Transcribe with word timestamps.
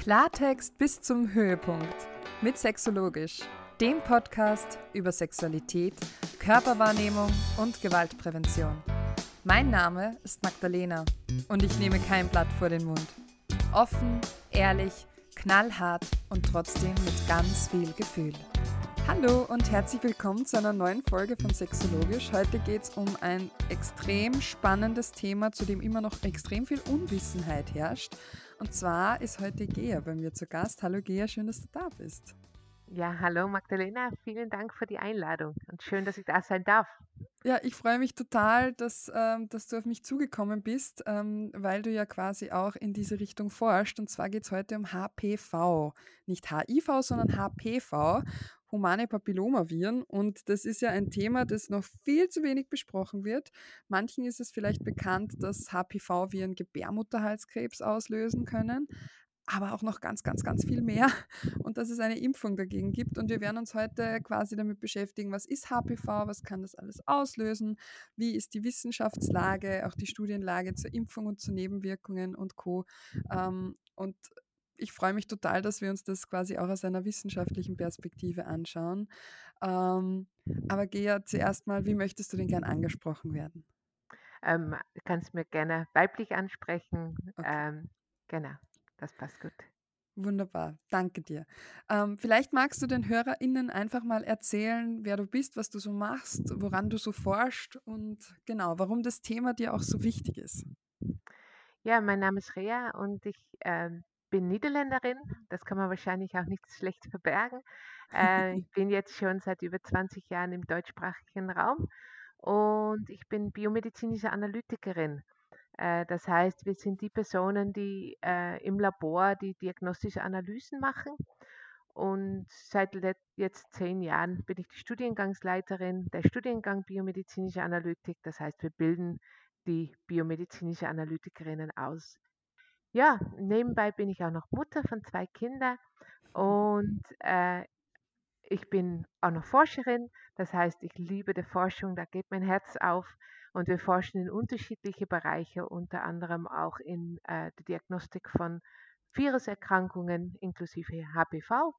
Klartext 0.00 0.78
bis 0.78 1.02
zum 1.02 1.34
Höhepunkt 1.34 1.94
mit 2.40 2.56
Sexologisch, 2.56 3.40
dem 3.82 4.00
Podcast 4.00 4.78
über 4.94 5.12
Sexualität, 5.12 5.92
Körperwahrnehmung 6.38 7.30
und 7.58 7.82
Gewaltprävention. 7.82 8.82
Mein 9.44 9.68
Name 9.68 10.16
ist 10.24 10.42
Magdalena 10.42 11.04
und 11.48 11.62
ich 11.62 11.78
nehme 11.78 11.98
kein 11.98 12.28
Blatt 12.28 12.48
vor 12.58 12.70
den 12.70 12.86
Mund. 12.86 13.06
Offen, 13.74 14.22
ehrlich, 14.50 15.06
knallhart 15.34 16.06
und 16.30 16.46
trotzdem 16.50 16.94
mit 17.04 17.28
ganz 17.28 17.68
viel 17.68 17.92
Gefühl. 17.92 18.32
Hallo 19.06 19.44
und 19.48 19.70
herzlich 19.70 20.02
willkommen 20.02 20.46
zu 20.46 20.56
einer 20.56 20.72
neuen 20.72 21.02
Folge 21.02 21.36
von 21.36 21.52
Sexologisch. 21.52 22.30
Heute 22.32 22.58
geht 22.60 22.84
es 22.84 22.90
um 22.90 23.06
ein 23.20 23.50
extrem 23.68 24.40
spannendes 24.40 25.12
Thema, 25.12 25.52
zu 25.52 25.66
dem 25.66 25.82
immer 25.82 26.00
noch 26.00 26.22
extrem 26.22 26.64
viel 26.64 26.80
Unwissenheit 26.90 27.74
herrscht. 27.74 28.16
Und 28.60 28.74
zwar 28.74 29.22
ist 29.22 29.40
heute 29.40 29.66
Gea 29.66 30.00
bei 30.00 30.14
mir 30.14 30.34
zu 30.34 30.46
Gast. 30.46 30.82
Hallo 30.82 31.00
Gea, 31.00 31.26
schön, 31.26 31.46
dass 31.46 31.62
du 31.62 31.68
da 31.72 31.88
bist. 31.96 32.34
Ja, 32.88 33.18
hallo 33.18 33.48
Magdalena, 33.48 34.10
vielen 34.22 34.50
Dank 34.50 34.74
für 34.74 34.84
die 34.84 34.98
Einladung 34.98 35.54
und 35.72 35.82
schön, 35.82 36.04
dass 36.04 36.18
ich 36.18 36.26
da 36.26 36.42
sein 36.42 36.62
darf. 36.64 36.86
Ja, 37.42 37.58
ich 37.62 37.74
freue 37.74 37.98
mich 37.98 38.14
total, 38.14 38.74
dass, 38.74 39.10
ähm, 39.14 39.48
dass 39.48 39.66
du 39.68 39.78
auf 39.78 39.86
mich 39.86 40.04
zugekommen 40.04 40.62
bist, 40.62 41.02
ähm, 41.06 41.50
weil 41.54 41.80
du 41.80 41.88
ja 41.88 42.04
quasi 42.04 42.50
auch 42.50 42.76
in 42.76 42.92
diese 42.92 43.18
Richtung 43.18 43.48
forschst. 43.48 43.98
Und 43.98 44.10
zwar 44.10 44.28
geht 44.28 44.44
es 44.44 44.50
heute 44.50 44.76
um 44.76 44.92
HPV. 44.92 45.94
Nicht 46.26 46.50
HIV, 46.50 47.00
sondern 47.00 47.34
HPV 47.38 48.22
humane 48.70 49.06
Papillomaviren. 49.08 50.02
Und 50.02 50.48
das 50.48 50.64
ist 50.64 50.80
ja 50.80 50.90
ein 50.90 51.10
Thema, 51.10 51.44
das 51.44 51.70
noch 51.70 51.84
viel 52.04 52.28
zu 52.28 52.42
wenig 52.42 52.68
besprochen 52.68 53.24
wird. 53.24 53.50
Manchen 53.88 54.24
ist 54.24 54.40
es 54.40 54.50
vielleicht 54.50 54.84
bekannt, 54.84 55.34
dass 55.38 55.72
HPV-Viren 55.72 56.54
Gebärmutterhalskrebs 56.54 57.82
auslösen 57.82 58.44
können 58.44 58.88
aber 59.52 59.72
auch 59.72 59.82
noch 59.82 60.00
ganz, 60.00 60.22
ganz, 60.22 60.42
ganz 60.42 60.64
viel 60.64 60.80
mehr 60.80 61.08
und 61.64 61.76
dass 61.76 61.90
es 61.90 61.98
eine 61.98 62.18
Impfung 62.18 62.56
dagegen 62.56 62.92
gibt. 62.92 63.18
Und 63.18 63.30
wir 63.30 63.40
werden 63.40 63.58
uns 63.58 63.74
heute 63.74 64.20
quasi 64.22 64.56
damit 64.56 64.80
beschäftigen, 64.80 65.32
was 65.32 65.44
ist 65.44 65.70
HPV, 65.70 66.26
was 66.26 66.42
kann 66.42 66.62
das 66.62 66.74
alles 66.74 67.00
auslösen, 67.06 67.76
wie 68.16 68.36
ist 68.36 68.54
die 68.54 68.64
Wissenschaftslage, 68.64 69.86
auch 69.86 69.94
die 69.94 70.06
Studienlage 70.06 70.74
zur 70.74 70.92
Impfung 70.94 71.26
und 71.26 71.40
zu 71.40 71.52
Nebenwirkungen 71.52 72.34
und 72.34 72.56
Co. 72.56 72.84
Ähm, 73.30 73.76
und 73.94 74.16
ich 74.80 74.92
freue 74.92 75.12
mich 75.12 75.26
total, 75.26 75.62
dass 75.62 75.80
wir 75.80 75.90
uns 75.90 76.04
das 76.04 76.28
quasi 76.28 76.58
auch 76.58 76.68
aus 76.68 76.84
einer 76.84 77.04
wissenschaftlichen 77.04 77.76
Perspektive 77.76 78.46
anschauen. 78.46 79.08
Ähm, 79.62 80.26
aber 80.68 80.86
Gea, 80.86 81.24
zuerst 81.24 81.66
mal, 81.66 81.84
wie 81.84 81.94
möchtest 81.94 82.32
du 82.32 82.36
denn 82.36 82.48
gern 82.48 82.64
angesprochen 82.64 83.34
werden? 83.34 83.64
Ähm, 84.42 84.74
du 84.94 85.00
kannst 85.04 85.34
mir 85.34 85.44
gerne 85.44 85.86
weiblich 85.92 86.32
ansprechen. 86.32 87.16
Okay. 87.36 87.68
Ähm, 87.68 87.90
genau, 88.28 88.52
das 88.96 89.12
passt 89.12 89.38
gut. 89.40 89.52
Wunderbar, 90.16 90.76
danke 90.90 91.22
dir. 91.22 91.46
Ähm, 91.88 92.18
vielleicht 92.18 92.52
magst 92.52 92.82
du 92.82 92.86
den 92.86 93.08
HörerInnen 93.08 93.70
einfach 93.70 94.02
mal 94.02 94.24
erzählen, 94.24 94.98
wer 95.02 95.16
du 95.16 95.26
bist, 95.26 95.56
was 95.56 95.70
du 95.70 95.78
so 95.78 95.92
machst, 95.92 96.42
woran 96.60 96.90
du 96.90 96.98
so 96.98 97.12
forschst 97.12 97.76
und 97.84 98.18
genau, 98.44 98.78
warum 98.78 99.02
das 99.02 99.22
Thema 99.22 99.54
dir 99.54 99.72
auch 99.72 99.82
so 99.82 100.02
wichtig 100.02 100.36
ist. 100.38 100.64
Ja, 101.82 102.00
mein 102.00 102.18
Name 102.18 102.38
ist 102.38 102.56
Rea 102.56 102.90
und 102.90 103.24
ich 103.24 103.38
ähm, 103.64 104.04
bin 104.30 104.48
Niederländerin, 104.48 105.18
das 105.48 105.64
kann 105.64 105.78
man 105.78 105.90
wahrscheinlich 105.90 106.34
auch 106.34 106.46
nicht 106.46 106.64
schlecht 106.72 107.04
verbergen. 107.10 107.60
Äh, 108.12 108.58
ich 108.58 108.70
bin 108.74 108.90
jetzt 108.90 109.14
schon 109.16 109.40
seit 109.40 109.62
über 109.62 109.82
20 109.82 110.28
Jahren 110.30 110.52
im 110.52 110.62
deutschsprachigen 110.62 111.50
Raum 111.50 111.88
und 112.38 113.10
ich 113.10 113.28
bin 113.28 113.52
biomedizinische 113.52 114.30
Analytikerin. 114.30 115.22
Äh, 115.78 116.06
das 116.06 116.26
heißt, 116.28 116.66
wir 116.66 116.74
sind 116.74 117.00
die 117.00 117.10
Personen, 117.10 117.72
die 117.72 118.16
äh, 118.24 118.62
im 118.64 118.78
Labor 118.78 119.34
die 119.36 119.54
diagnostische 119.54 120.22
Analysen 120.22 120.80
machen. 120.80 121.16
Und 121.92 122.46
seit 122.48 122.94
jetzt 123.36 123.72
zehn 123.72 124.00
Jahren 124.00 124.44
bin 124.44 124.58
ich 124.58 124.68
die 124.68 124.78
Studiengangsleiterin 124.78 126.08
der 126.12 126.22
Studiengang 126.22 126.84
Biomedizinische 126.84 127.62
Analytik. 127.62 128.16
Das 128.22 128.38
heißt, 128.40 128.62
wir 128.62 128.70
bilden 128.70 129.20
die 129.66 129.94
biomedizinische 130.06 130.88
Analytikerinnen 130.88 131.70
aus. 131.76 132.16
Ja, 132.92 133.20
nebenbei 133.38 133.92
bin 133.92 134.08
ich 134.08 134.22
auch 134.24 134.32
noch 134.32 134.50
Mutter 134.50 134.82
von 134.88 135.02
zwei 135.04 135.26
Kindern 135.26 135.78
und 136.32 137.02
äh, 137.20 137.64
ich 138.42 138.68
bin 138.68 139.06
auch 139.20 139.30
noch 139.30 139.44
Forscherin. 139.44 140.10
Das 140.34 140.52
heißt, 140.52 140.82
ich 140.82 140.94
liebe 140.96 141.32
die 141.32 141.44
Forschung, 141.44 141.94
da 141.94 142.04
geht 142.04 142.26
mein 142.30 142.42
Herz 142.42 142.76
auf 142.76 143.06
und 143.52 143.68
wir 143.68 143.78
forschen 143.78 144.22
in 144.22 144.30
unterschiedliche 144.30 145.06
Bereiche, 145.06 145.68
unter 145.68 146.02
anderem 146.02 146.48
auch 146.48 146.80
in 146.80 147.18
äh, 147.24 147.52
der 147.58 147.64
Diagnostik 147.68 148.28
von 148.28 148.60
Viruserkrankungen 149.12 150.36
inklusive 150.40 151.04
HPV. 151.14 151.72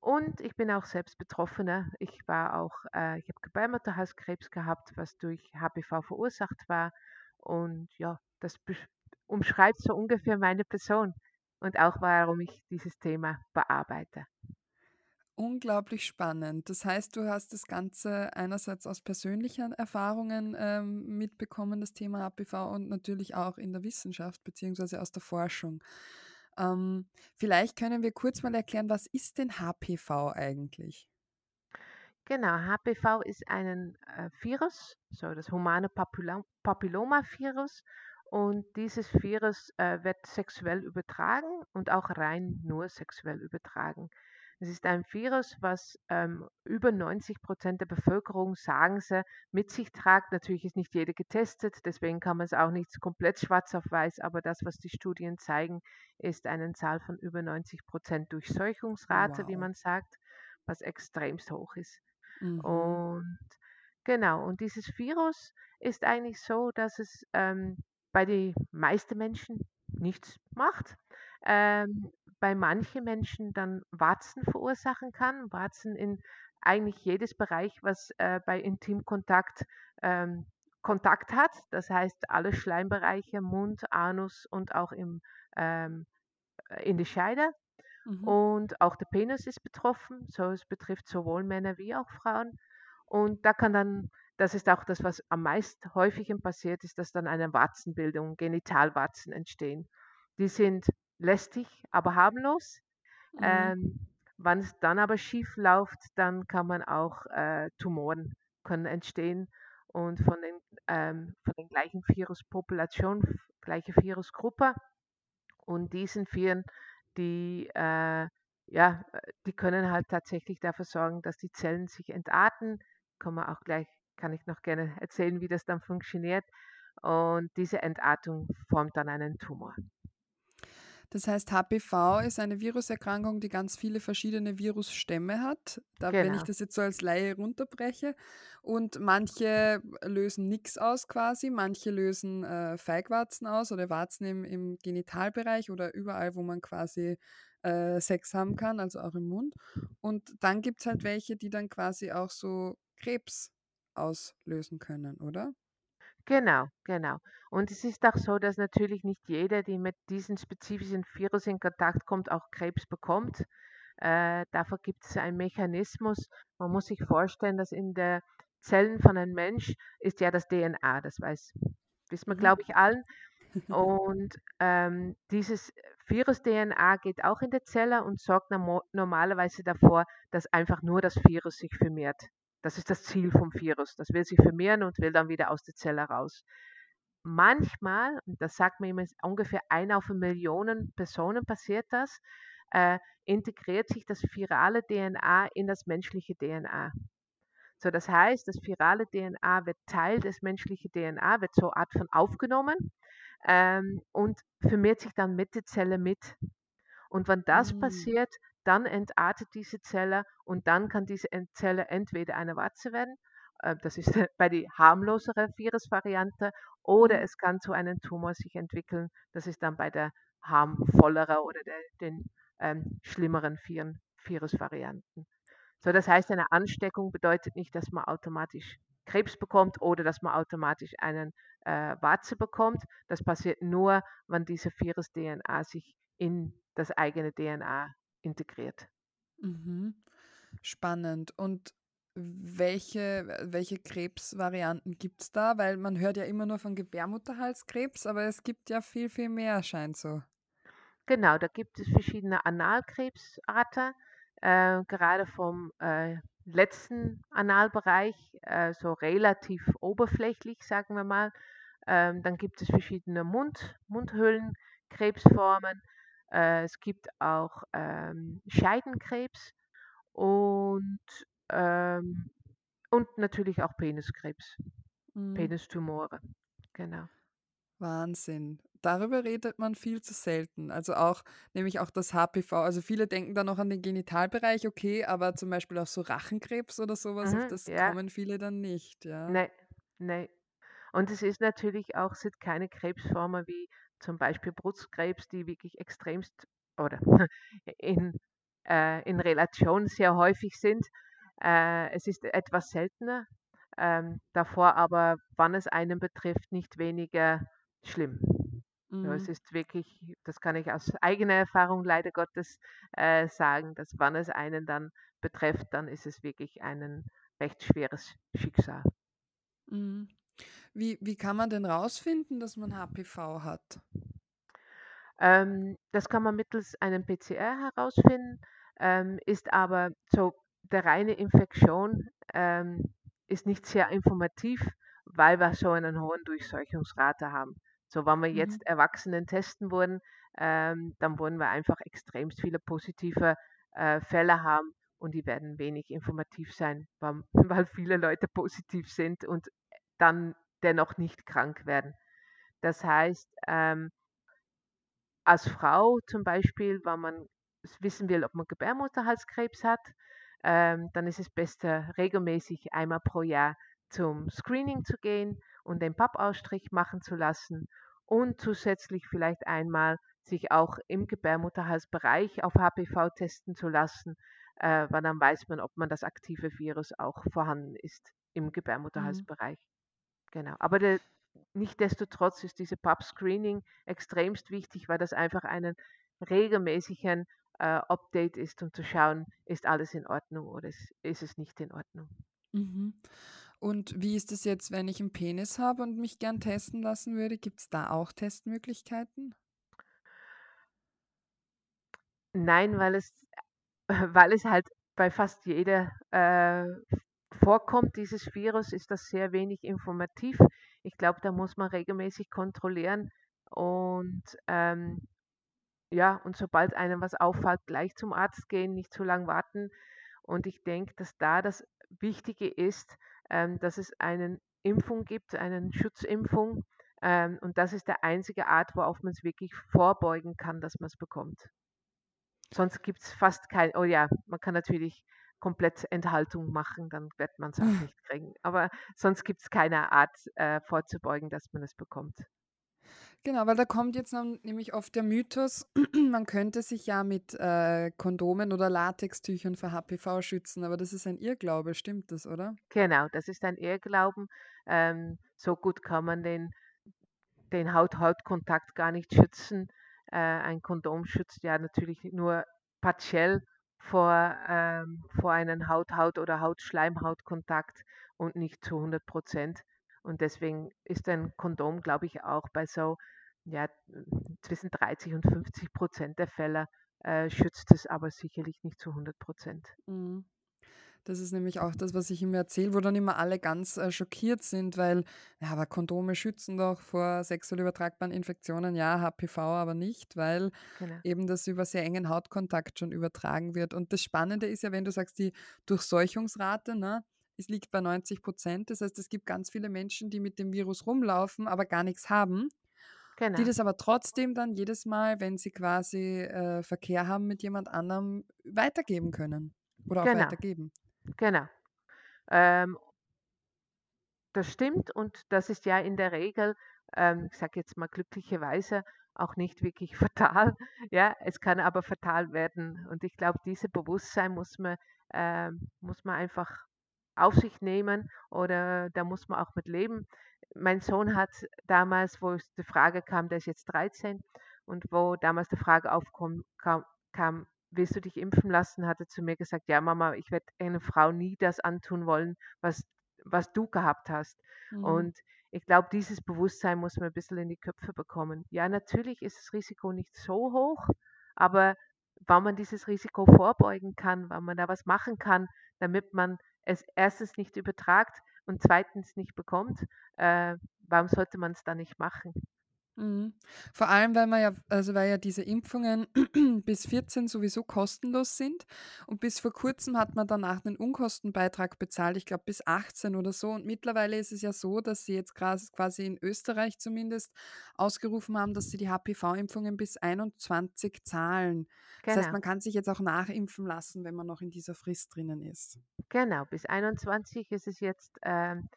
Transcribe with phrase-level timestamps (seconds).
[0.00, 1.90] Und ich bin auch selbst Betroffene.
[1.98, 6.92] Ich war auch, äh, ich habe Gebärmutterhalskrebs gehabt, was durch HPV verursacht war.
[7.38, 8.58] Und ja, das
[9.26, 11.14] umschreibt so ungefähr meine Person
[11.60, 14.26] und auch warum ich dieses Thema bearbeite.
[15.36, 16.70] Unglaublich spannend.
[16.70, 22.72] Das heißt, du hast das Ganze einerseits aus persönlichen Erfahrungen ähm, mitbekommen, das Thema HPV,
[22.72, 24.98] und natürlich auch in der Wissenschaft bzw.
[24.98, 25.82] aus der Forschung.
[26.56, 31.08] Ähm, vielleicht können wir kurz mal erklären, was ist denn HPV eigentlich?
[32.26, 37.82] Genau, HPV ist ein äh, Virus, so das humane Papilloma-Virus.
[38.34, 44.10] Und dieses Virus äh, wird sexuell übertragen und auch rein nur sexuell übertragen.
[44.58, 49.22] Es ist ein Virus, was ähm, über 90 Prozent der Bevölkerung, sagen sie,
[49.52, 50.32] mit sich tragt.
[50.32, 54.18] Natürlich ist nicht jeder getestet, deswegen kann man es auch nicht komplett schwarz auf weiß,
[54.18, 55.80] aber das, was die Studien zeigen,
[56.18, 59.48] ist eine Zahl von über 90 Prozent Durchseuchungsrate, wow.
[59.48, 60.12] wie man sagt,
[60.66, 62.00] was extremst hoch ist.
[62.40, 62.58] Mhm.
[62.62, 63.38] Und
[64.02, 67.76] genau, und dieses Virus ist eigentlich so, dass es ähm,
[68.14, 70.96] bei den meisten Menschen nichts macht.
[71.44, 72.10] Ähm,
[72.40, 75.52] bei manchen Menschen dann Warzen verursachen kann.
[75.52, 76.20] Warzen in
[76.62, 79.66] eigentlich jedes Bereich, was äh, bei Intimkontakt
[80.02, 80.46] ähm,
[80.80, 81.50] Kontakt hat.
[81.70, 85.20] Das heißt, alle Schleimbereiche, Mund, Anus und auch im,
[85.56, 86.06] ähm,
[86.82, 87.50] in die Scheide.
[88.04, 88.28] Mhm.
[88.28, 90.26] Und auch der Penis ist betroffen.
[90.28, 92.58] So, es betrifft sowohl Männer wie auch Frauen.
[93.06, 97.12] Und da kann dann das ist auch das, was am meisten häufigen passiert, ist, dass
[97.12, 99.88] dann eine Warzenbildung, Genitalwarzen entstehen.
[100.38, 100.86] Die sind
[101.18, 102.80] lästig, aber harmlos.
[103.32, 103.42] Mhm.
[103.42, 104.08] Ähm,
[104.38, 108.34] Wenn es dann aber schief läuft, dann kann man auch äh, Tumoren
[108.64, 109.48] können entstehen
[109.88, 110.58] und von den,
[110.88, 113.22] ähm, von den gleichen Viruspopulation,
[113.60, 114.74] gleiche Virusgruppe.
[115.66, 116.64] Und diesen Viren,
[117.16, 118.28] die, äh,
[118.66, 119.04] ja,
[119.46, 122.78] die können halt tatsächlich dafür sorgen, dass die Zellen sich entarten.
[123.18, 126.44] Kann man auch gleich kann ich noch gerne erzählen, wie das dann funktioniert.
[127.02, 129.74] Und diese Entartung formt dann einen Tumor.
[131.10, 135.80] Das heißt, HPV ist eine Viruserkrankung, die ganz viele verschiedene Virusstämme hat.
[135.98, 136.44] Da, wenn ich Genau.
[136.44, 138.16] das jetzt so als Laie runterbreche.
[138.62, 144.78] Und manche lösen nichts aus quasi, manche lösen äh, Feigwarzen aus oder Warzen im, im
[144.82, 147.16] Genitalbereich oder überall, wo man quasi
[147.62, 149.54] äh, Sex haben kann, also auch im Mund.
[150.00, 153.52] Und dann gibt es halt welche, die dann quasi auch so Krebs
[153.96, 155.52] auslösen können, oder?
[156.26, 157.18] Genau, genau.
[157.50, 161.60] Und es ist auch so, dass natürlich nicht jeder, der mit diesem spezifischen Virus in
[161.60, 163.44] Kontakt kommt, auch Krebs bekommt.
[163.98, 166.28] Äh, dafür gibt es einen Mechanismus.
[166.58, 168.22] Man muss sich vorstellen, dass in der
[168.60, 171.54] Zellen von einem Mensch ist ja das DNA, das weiß,
[172.10, 172.36] wissen wir, Mhm.
[172.36, 173.04] glaube ich, allen.
[173.68, 175.72] Und ähm, dieses
[176.08, 178.50] Virus-DNA geht auch in die Zelle und sorgt
[178.92, 182.22] normalerweise davor, dass einfach nur das Virus sich vermehrt.
[182.64, 183.96] Das ist das Ziel vom Virus.
[183.96, 186.44] Das will sich vermehren und will dann wieder aus der Zelle raus.
[187.22, 192.20] Manchmal, das sagt man immer, ungefähr ein auf eine Million Personen passiert das,
[192.72, 196.92] äh, integriert sich das virale DNA in das menschliche DNA.
[197.78, 202.08] So, das heißt, das virale DNA wird Teil des menschlichen DNA, wird so Art von
[202.12, 202.92] aufgenommen
[203.46, 206.36] ähm, und vermehrt sich dann mit der Zelle mit.
[207.10, 208.34] Und wenn das Mm, passiert,
[208.64, 213.16] dann entartet diese Zelle und dann kann diese Zelle entweder eine Warze werden,
[213.60, 214.06] äh, das ist
[214.38, 216.50] bei die harmlosere Virusvariante,
[216.82, 220.10] oder mm, es kann zu einem Tumor sich entwickeln, das ist dann bei der
[220.42, 222.24] harmvollere oder der, den
[222.60, 225.26] ähm, schlimmeren Viren, Virusvarianten.
[225.80, 230.34] So, das heißt, eine Ansteckung bedeutet nicht, dass man automatisch Krebs bekommt oder dass man
[230.34, 231.32] automatisch einen
[231.66, 232.82] äh, Warze bekommt.
[233.08, 238.88] Das passiert nur, wenn diese Virus-DNA sich in das eigene DNA integriert.
[239.38, 239.94] mhm.
[240.62, 241.36] Spannend.
[241.36, 241.74] Und
[242.14, 245.58] welche, welche Krebsvarianten gibt es da?
[245.58, 249.62] Weil man hört ja immer nur von Gebärmutterhalskrebs, aber es gibt ja viel, viel mehr,
[249.62, 250.22] scheint so.
[251.06, 253.92] Genau, da gibt es verschiedene Analkrebsarten,
[254.40, 261.32] äh, gerade vom äh, letzten Analbereich, äh, so relativ oberflächlich, sagen wir mal.
[261.86, 265.82] Ähm, dann gibt es verschiedene Mund Mundhöhlenkrebsformen.
[266.34, 269.52] Äh, es gibt auch ähm, Scheidenkrebs
[270.12, 271.00] und,
[271.50, 272.30] ähm,
[272.90, 274.56] und natürlich auch Peniskrebs,
[275.14, 275.54] Mhm.
[275.68, 276.20] Penistumore.
[276.74, 277.08] Genau.
[277.78, 278.58] Wahnsinn.
[278.82, 280.70] Darüber redet man viel zu selten.
[280.70, 281.22] Also auch,
[281.54, 282.62] nämlich auch das HPV.
[282.62, 286.78] Also viele denken dann noch an den Genitalbereich, okay, aber zum Beispiel auch so Rachenkrebs
[286.80, 289.34] oder sowas, auf Mhm, das ja, kommen viele dann nicht, ja.
[289.34, 289.50] ne,
[289.98, 290.28] ne.
[290.92, 293.68] Und es ist natürlich auch sind keine Krebsformen wie
[294.04, 296.34] zum Beispiel Brustkrebs, die wirklich extremst
[296.78, 296.98] oder
[297.78, 298.14] in,
[298.68, 300.86] äh, in Relation sehr häufig sind.
[301.42, 303.26] Äh, es ist etwas seltener,
[303.78, 307.42] ähm, davor aber, wann es einen betrifft, nicht weniger
[307.84, 308.20] schlimm.
[309.02, 309.28] Ja, es Mhm.
[309.28, 312.58] ist wirklich, das kann ich aus eigener Erfahrung leider Gottes
[312.92, 314.90] äh, sagen, dass wann es einen dann
[315.20, 317.04] betrifft, dann ist es wirklich ein
[317.40, 318.82] recht schweres Schicksal.
[319.70, 320.08] Mhm.
[320.74, 323.80] Wie, wie kann man denn rausfinden, dass man HPV hat?
[325.18, 328.40] Ähm, das kann man mittels einem PCR herausfinden,
[328.80, 332.94] ähm, ist aber so der reine Infektion ähm,
[333.28, 334.60] ist nicht sehr informativ,
[335.04, 337.54] weil wir so einen hohen Durchseuchungsrate haben.
[337.88, 338.32] So, wenn wir Mhm.
[338.32, 340.00] jetzt Erwachsenen testen würden,
[340.38, 343.36] ähm, dann würden wir einfach extremst viele positive
[343.74, 349.24] äh, Fälle haben und die werden wenig informativ sein, weil, weil viele Leute positiv sind
[349.24, 349.48] und
[349.98, 351.94] dann dennoch nicht krank werden.
[352.62, 353.90] Das heißt, ähm,
[355.24, 357.26] als Frau zum Beispiel, wenn man
[357.80, 359.80] wissen will, ob man Gebärmutterhalskrebs hat,
[360.42, 363.56] ähm, dann ist es besser, regelmäßig einmal pro Jahr
[363.88, 367.68] zum Screening zu gehen und den Pappausstrich machen zu lassen
[368.06, 374.16] und zusätzlich vielleicht einmal sich auch im Gebärmutterhalsbereich auf HPV testen zu lassen,
[374.56, 378.52] äh, weil dann weiß man, ob man das aktive Virus auch vorhanden ist im
[378.96, 379.26] Mhm.
[379.32, 379.58] Gebärmutterhalsbereich.
[380.34, 380.54] Genau.
[380.58, 381.00] Aber der,
[381.54, 385.74] Nichtsdestotrotz ist diese Pub-Screening extremst wichtig, weil das einfach einen
[386.28, 387.26] regelmäßigen
[387.58, 391.60] äh, Update ist, um zu schauen, ist alles in Ordnung oder ist, ist es nicht
[391.60, 392.08] in Ordnung.
[392.52, 392.94] Mhm.
[393.60, 397.16] Und wie ist es jetzt, wenn ich einen Penis habe und mich gern testen lassen
[397.16, 397.38] würde?
[397.38, 399.34] Gibt es da auch Testmöglichkeiten?
[402.32, 403.12] Nein, weil es,
[403.88, 406.64] weil es halt bei fast jeder äh,
[407.34, 410.38] vorkommt, dieses Virus, ist das sehr wenig informativ.
[410.82, 413.10] Ich glaube, da muss man regelmäßig kontrollieren
[413.50, 415.00] und ähm,
[415.90, 419.70] ja, und sobald einem was auffällt, gleich zum Arzt gehen, nicht zu lang warten.
[420.22, 421.64] Und ich denke, dass da das
[422.00, 422.96] Wichtige ist,
[423.30, 426.64] ähm, dass es eine Impfung gibt, eine Schutzimpfung,
[427.02, 430.86] Ähm, und das ist der einzige Art, worauf man es wirklich vorbeugen kann, dass man
[430.88, 431.38] es bekommt.
[432.54, 435.02] Sonst gibt es fast kein, oh ja, man kann natürlich
[435.40, 438.34] komplett Enthaltung machen, dann wird man es auch nicht kriegen.
[438.42, 442.24] Aber sonst gibt es keine Art äh, vorzubeugen, dass man es bekommt.
[443.24, 445.66] Genau, weil da kommt jetzt nämlich oft der Mythos,
[446.10, 451.06] man könnte sich ja mit äh, Kondomen oder Latextüchern für HPV schützen, aber das ist
[451.06, 452.54] ein Irrglaube, stimmt das, oder?
[452.68, 454.28] Genau, das ist ein Irrglauben.
[454.66, 456.50] Ähm, so gut kann man den,
[457.50, 459.68] den Haut-Haut-Kontakt gar nicht schützen.
[460.12, 462.44] Äh, ein Kondom schützt ja natürlich nur
[462.82, 463.42] partiell
[463.90, 467.84] vor, ähm, vor einem Haut-Haut- oder Haut-Schleimhaut-Kontakt
[468.16, 469.60] und nicht zu 100 Prozent.
[470.02, 472.96] Und deswegen ist ein Kondom, glaube ich, auch bei so
[473.44, 473.68] ja,
[474.42, 476.68] zwischen 30 und 50 Prozent der Fälle
[477.00, 479.66] äh, schützt es aber sicherlich nicht zu 100 Prozent.
[479.86, 480.24] Mhm.
[481.04, 483.92] Das ist nämlich auch das, was ich immer erzähle, wo dann immer alle ganz äh,
[483.92, 485.04] schockiert sind, weil,
[485.40, 491.02] ja, aber Kondome schützen doch vor sexuell übertragbaren Infektionen, ja, HPV aber nicht, weil Genau.
[491.04, 493.74] eben das über sehr engen Hautkontakt schon übertragen wird.
[493.74, 495.32] Und das Spannende ist ja, wenn du sagst, die
[495.66, 497.04] Durchseuchungsrate, ne,
[497.36, 498.70] es liegt bei 90 Prozent.
[498.70, 502.08] Das heißt, es gibt ganz viele Menschen, die mit dem Virus rumlaufen, aber gar nichts
[502.08, 502.48] haben.
[503.16, 503.36] Genau.
[503.38, 507.68] Die das aber trotzdem dann jedes Mal, wenn sie quasi äh, Verkehr haben mit jemand
[507.68, 509.54] anderem, weitergeben können
[509.88, 510.24] oder auch Genau.
[510.24, 510.72] weitergeben.
[511.16, 511.48] Genau.
[512.30, 512.78] Ähm,
[514.32, 516.56] das stimmt und das ist ja in der Regel,
[516.96, 518.84] ähm, ich sage jetzt mal glücklicherweise,
[519.14, 520.56] auch nicht wirklich fatal.
[520.90, 522.86] Ja, es kann aber fatal werden.
[522.90, 524.76] Und ich glaube, dieses Bewusstsein muss man,
[525.12, 526.50] ähm, muss man einfach
[527.16, 530.06] auf sich nehmen oder da muss man auch mit leben.
[530.56, 531.30] Mein Sohn hat
[531.66, 534.20] damals, wo die Frage kam, der ist jetzt 13
[534.66, 539.08] und wo damals die Frage aufkam, kam, kam willst du dich impfen lassen, hat er
[539.08, 542.84] zu mir gesagt, ja Mama, ich werde einer Frau nie das antun wollen, was,
[543.24, 544.38] was du gehabt hast.
[544.70, 544.84] Mhm.
[544.84, 545.18] Und
[545.50, 548.44] ich glaube, dieses Bewusstsein muss man ein bisschen in die Köpfe bekommen.
[548.50, 550.88] Ja, natürlich ist das Risiko nicht so hoch,
[551.36, 551.76] aber
[552.26, 556.84] wenn man dieses Risiko vorbeugen kann, wenn man da was machen kann, damit man es
[556.96, 559.84] erstens nicht übertragt und zweitens nicht bekommt,
[560.16, 562.32] äh, warum sollte man es dann nicht machen?
[562.96, 563.34] Mhm.
[563.72, 566.06] Vor allem, weil man ja, also weil ja diese Impfungen
[566.64, 568.66] bis 14 sowieso kostenlos sind
[569.08, 573.32] und bis vor kurzem hat man danach einen Unkostenbeitrag bezahlt, ich glaube bis 18 oder
[573.32, 573.50] so.
[573.50, 577.32] Und mittlerweile ist es ja so, dass sie jetzt quasi in Österreich zumindest
[577.74, 581.66] ausgerufen haben, dass sie die HPV-Impfungen bis 21 zahlen.
[582.06, 584.74] Das heißt, Genau, man kann sich jetzt auch nachimpfen lassen, wenn man noch in dieser
[584.76, 585.80] Frist drinnen ist.
[586.08, 586.44] genau.
[586.46, 588.68] Bis 21 ist es jetzt, ähm,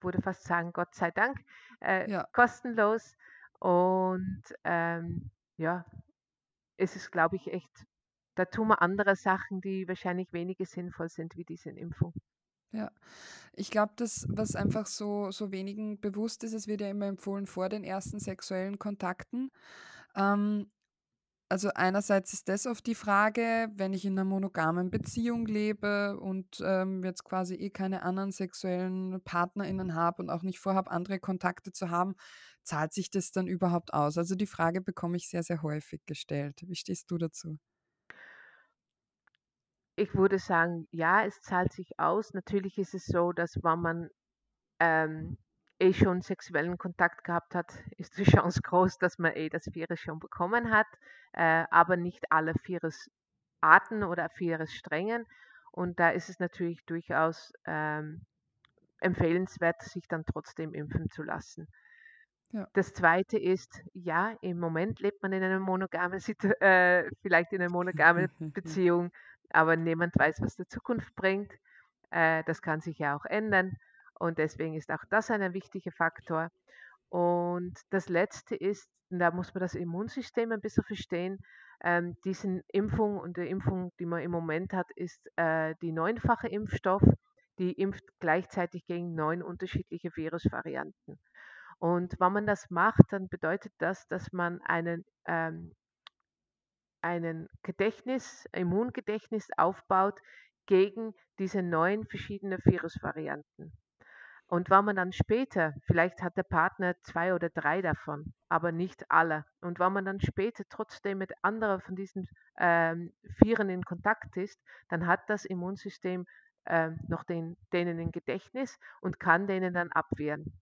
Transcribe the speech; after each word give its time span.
würde 0.00 0.22
fast 0.22 0.44
sagen, 0.44 0.72
Gott 0.72 0.94
sei 0.94 1.10
Dank, 1.10 1.38
äh, 1.80 2.06
Ja, 2.06 2.28
kostenlos. 2.32 3.16
Und 3.58 4.42
ähm, 4.64 5.30
ja, 5.56 5.84
ist 6.76 6.96
es, 6.96 7.10
glaube 7.10 7.36
ich, 7.36 7.52
echt, 7.52 7.86
da 8.36 8.44
tun 8.44 8.68
wir 8.68 8.82
andere 8.82 9.16
Sachen, 9.16 9.60
die 9.60 9.88
wahrscheinlich 9.88 10.32
weniger 10.32 10.64
sinnvoll 10.64 11.08
sind 11.08 11.36
wie 11.36 11.44
diese 11.44 11.70
Impfung. 11.70 12.14
ja. 12.72 12.90
Ich 13.54 13.70
glaube, 13.70 13.92
das, 13.96 14.26
was 14.30 14.54
einfach 14.54 14.86
so, 14.86 15.30
so 15.32 15.50
wenigen 15.50 16.00
bewusst 16.00 16.44
ist, 16.44 16.52
es 16.52 16.68
wird 16.68 16.80
ja 16.80 16.88
immer 16.88 17.06
empfohlen 17.06 17.46
vor 17.46 17.68
den 17.68 17.84
ersten 17.84 18.20
sexuellen 18.20 18.78
Kontakten. 18.78 19.50
Ähm, 20.14 20.70
Also 21.50 21.70
einerseits 21.74 22.34
ist 22.34 22.48
das 22.50 22.66
oft 22.66 22.86
die 22.86 22.94
Frage, 22.94 23.68
wenn 23.74 23.94
ich 23.94 24.04
in 24.04 24.12
einer 24.12 24.28
monogamen 24.28 24.90
Beziehung 24.90 25.46
lebe 25.46 26.18
und 26.20 26.62
ähm, 26.62 27.02
jetzt 27.02 27.24
quasi 27.24 27.54
eh 27.54 27.70
keine 27.70 28.02
anderen 28.02 28.32
sexuellen 28.32 29.22
PartnerInnen 29.22 29.94
habe 29.94 30.22
und 30.22 30.28
auch 30.28 30.42
nicht 30.42 30.58
vorhabe, 30.58 30.90
andere 30.90 31.18
Kontakte 31.18 31.72
zu 31.72 31.88
haben, 31.88 32.16
zahlt 32.64 32.92
sich 32.92 33.10
das 33.10 33.30
dann 33.30 33.46
überhaupt 33.46 33.94
aus? 33.94 34.18
Also 34.18 34.34
die 34.34 34.46
Frage 34.46 34.82
bekomme 34.82 35.16
ich 35.16 35.30
sehr, 35.30 35.42
sehr 35.42 35.62
häufig 35.62 36.04
gestellt. 36.04 36.60
Wie 36.66 36.76
stehst 36.76 37.10
du 37.10 37.16
dazu? 37.16 37.58
Ich 39.96 40.14
würde 40.14 40.38
sagen, 40.38 40.86
ja, 40.90 41.24
es 41.24 41.40
zahlt 41.40 41.72
sich 41.72 41.98
aus. 41.98 42.34
Natürlich 42.34 42.76
ist 42.76 42.92
es 42.92 43.06
so, 43.06 43.32
dass 43.32 43.56
wenn 43.62 43.80
man 43.80 44.10
ähm, 44.80 45.38
eh 45.80 45.92
schon 45.92 46.22
sexuellen 46.22 46.78
Kontakt 46.78 47.24
gehabt 47.24 47.54
hat, 47.54 47.72
ist 47.96 48.18
die 48.18 48.24
Chance 48.46 48.62
groß, 48.62 48.98
dass 48.98 49.18
man 49.18 49.34
eh 49.34 49.48
das 49.48 49.74
Virus 49.74 50.00
schon 50.00 50.18
bekommen 50.18 50.70
hat, 50.70 50.86
äh, 51.32 51.64
aber 51.70 51.96
nicht 51.96 52.30
alle 52.30 52.54
Virusarten 52.64 54.02
oder 54.04 54.28
Virussträngen. 54.36 55.26
Und 55.70 56.00
da 56.00 56.10
ist 56.10 56.28
es 56.28 56.40
natürlich 56.40 56.84
durchaus 56.86 57.52
ähm, 57.64 58.22
empfehlenswert, 59.00 59.82
sich 59.82 60.08
dann 60.08 60.24
trotzdem 60.24 60.74
impfen 60.74 61.08
zu 61.10 61.22
lassen. 61.22 61.68
Ja. 62.50 62.66
Das 62.72 62.92
Zweite 62.94 63.38
ist, 63.38 63.82
ja, 63.92 64.34
im 64.40 64.58
Moment 64.58 65.00
lebt 65.00 65.22
man 65.22 65.32
in 65.32 65.42
einer 65.42 65.60
monogamen 65.60 66.18
äh, 66.60 67.04
vielleicht 67.22 67.52
in 67.52 67.60
einer 67.60 67.70
monogamen 67.70 68.30
Beziehung, 68.54 69.12
aber 69.50 69.76
niemand 69.76 70.18
weiß, 70.18 70.40
was 70.40 70.56
die 70.56 70.66
Zukunft 70.66 71.14
bringt. 71.14 71.52
Äh, 72.10 72.42
das 72.44 72.62
kann 72.62 72.80
sich 72.80 72.98
ja 72.98 73.14
auch 73.14 73.26
ändern 73.26 73.76
und 74.18 74.38
deswegen 74.38 74.74
ist 74.74 74.90
auch 74.90 75.04
das 75.10 75.30
ein 75.30 75.54
wichtiger 75.54 75.92
Faktor. 75.92 76.50
Und 77.08 77.74
das 77.90 78.08
Letzte 78.08 78.54
ist, 78.54 78.88
da 79.10 79.30
muss 79.30 79.54
man 79.54 79.62
das 79.62 79.74
Immunsystem 79.74 80.52
ein 80.52 80.60
bisschen 80.60 80.84
verstehen, 80.84 81.38
ähm, 81.82 82.16
diese 82.24 82.62
Impfung 82.72 83.18
und 83.18 83.36
die 83.36 83.48
Impfung, 83.48 83.92
die 84.00 84.06
man 84.06 84.22
im 84.22 84.30
Moment 84.30 84.72
hat, 84.72 84.90
ist 84.96 85.20
äh, 85.36 85.74
die 85.80 85.92
neunfache 85.92 86.48
Impfstoff. 86.48 87.02
Die 87.58 87.72
impft 87.72 88.04
gleichzeitig 88.20 88.86
gegen 88.86 89.14
neun 89.14 89.42
unterschiedliche 89.42 90.14
Virusvarianten. 90.14 91.18
Und 91.78 92.14
wenn 92.20 92.32
man 92.32 92.46
das 92.46 92.70
macht, 92.70 93.02
dann 93.10 93.28
bedeutet 93.28 93.72
das, 93.78 94.06
dass 94.08 94.32
man 94.32 94.60
einen, 94.62 95.04
ähm, 95.26 95.74
einen 97.00 97.48
Gedächtnis, 97.62 98.46
Immungedächtnis 98.52 99.48
aufbaut 99.56 100.20
gegen 100.66 101.14
diese 101.38 101.62
neun 101.62 102.04
verschiedenen 102.06 102.60
Virusvarianten. 102.64 103.72
Und 104.48 104.70
wenn 104.70 104.84
man 104.84 104.96
dann 104.96 105.12
später, 105.12 105.74
vielleicht 105.86 106.22
hat 106.22 106.36
der 106.36 106.42
Partner 106.42 106.96
zwei 107.02 107.34
oder 107.34 107.50
drei 107.50 107.82
davon, 107.82 108.34
aber 108.48 108.72
nicht 108.72 109.10
alle. 109.10 109.44
Und 109.60 109.78
wenn 109.78 109.92
man 109.92 110.04
dann 110.06 110.20
später 110.20 110.64
trotzdem 110.68 111.18
mit 111.18 111.32
anderen 111.42 111.80
von 111.80 111.96
diesen 111.96 112.28
ähm, 112.58 113.12
Vieren 113.36 113.68
in 113.70 113.84
Kontakt 113.84 114.36
ist, 114.36 114.60
dann 114.88 115.06
hat 115.06 115.20
das 115.28 115.44
Immunsystem 115.44 116.26
ähm, 116.66 116.98
noch 117.08 117.24
den, 117.24 117.56
denen 117.72 117.98
im 118.00 118.10
Gedächtnis 118.10 118.78
und 119.02 119.20
kann 119.20 119.46
denen 119.46 119.74
dann 119.74 119.92
abwehren. 119.92 120.60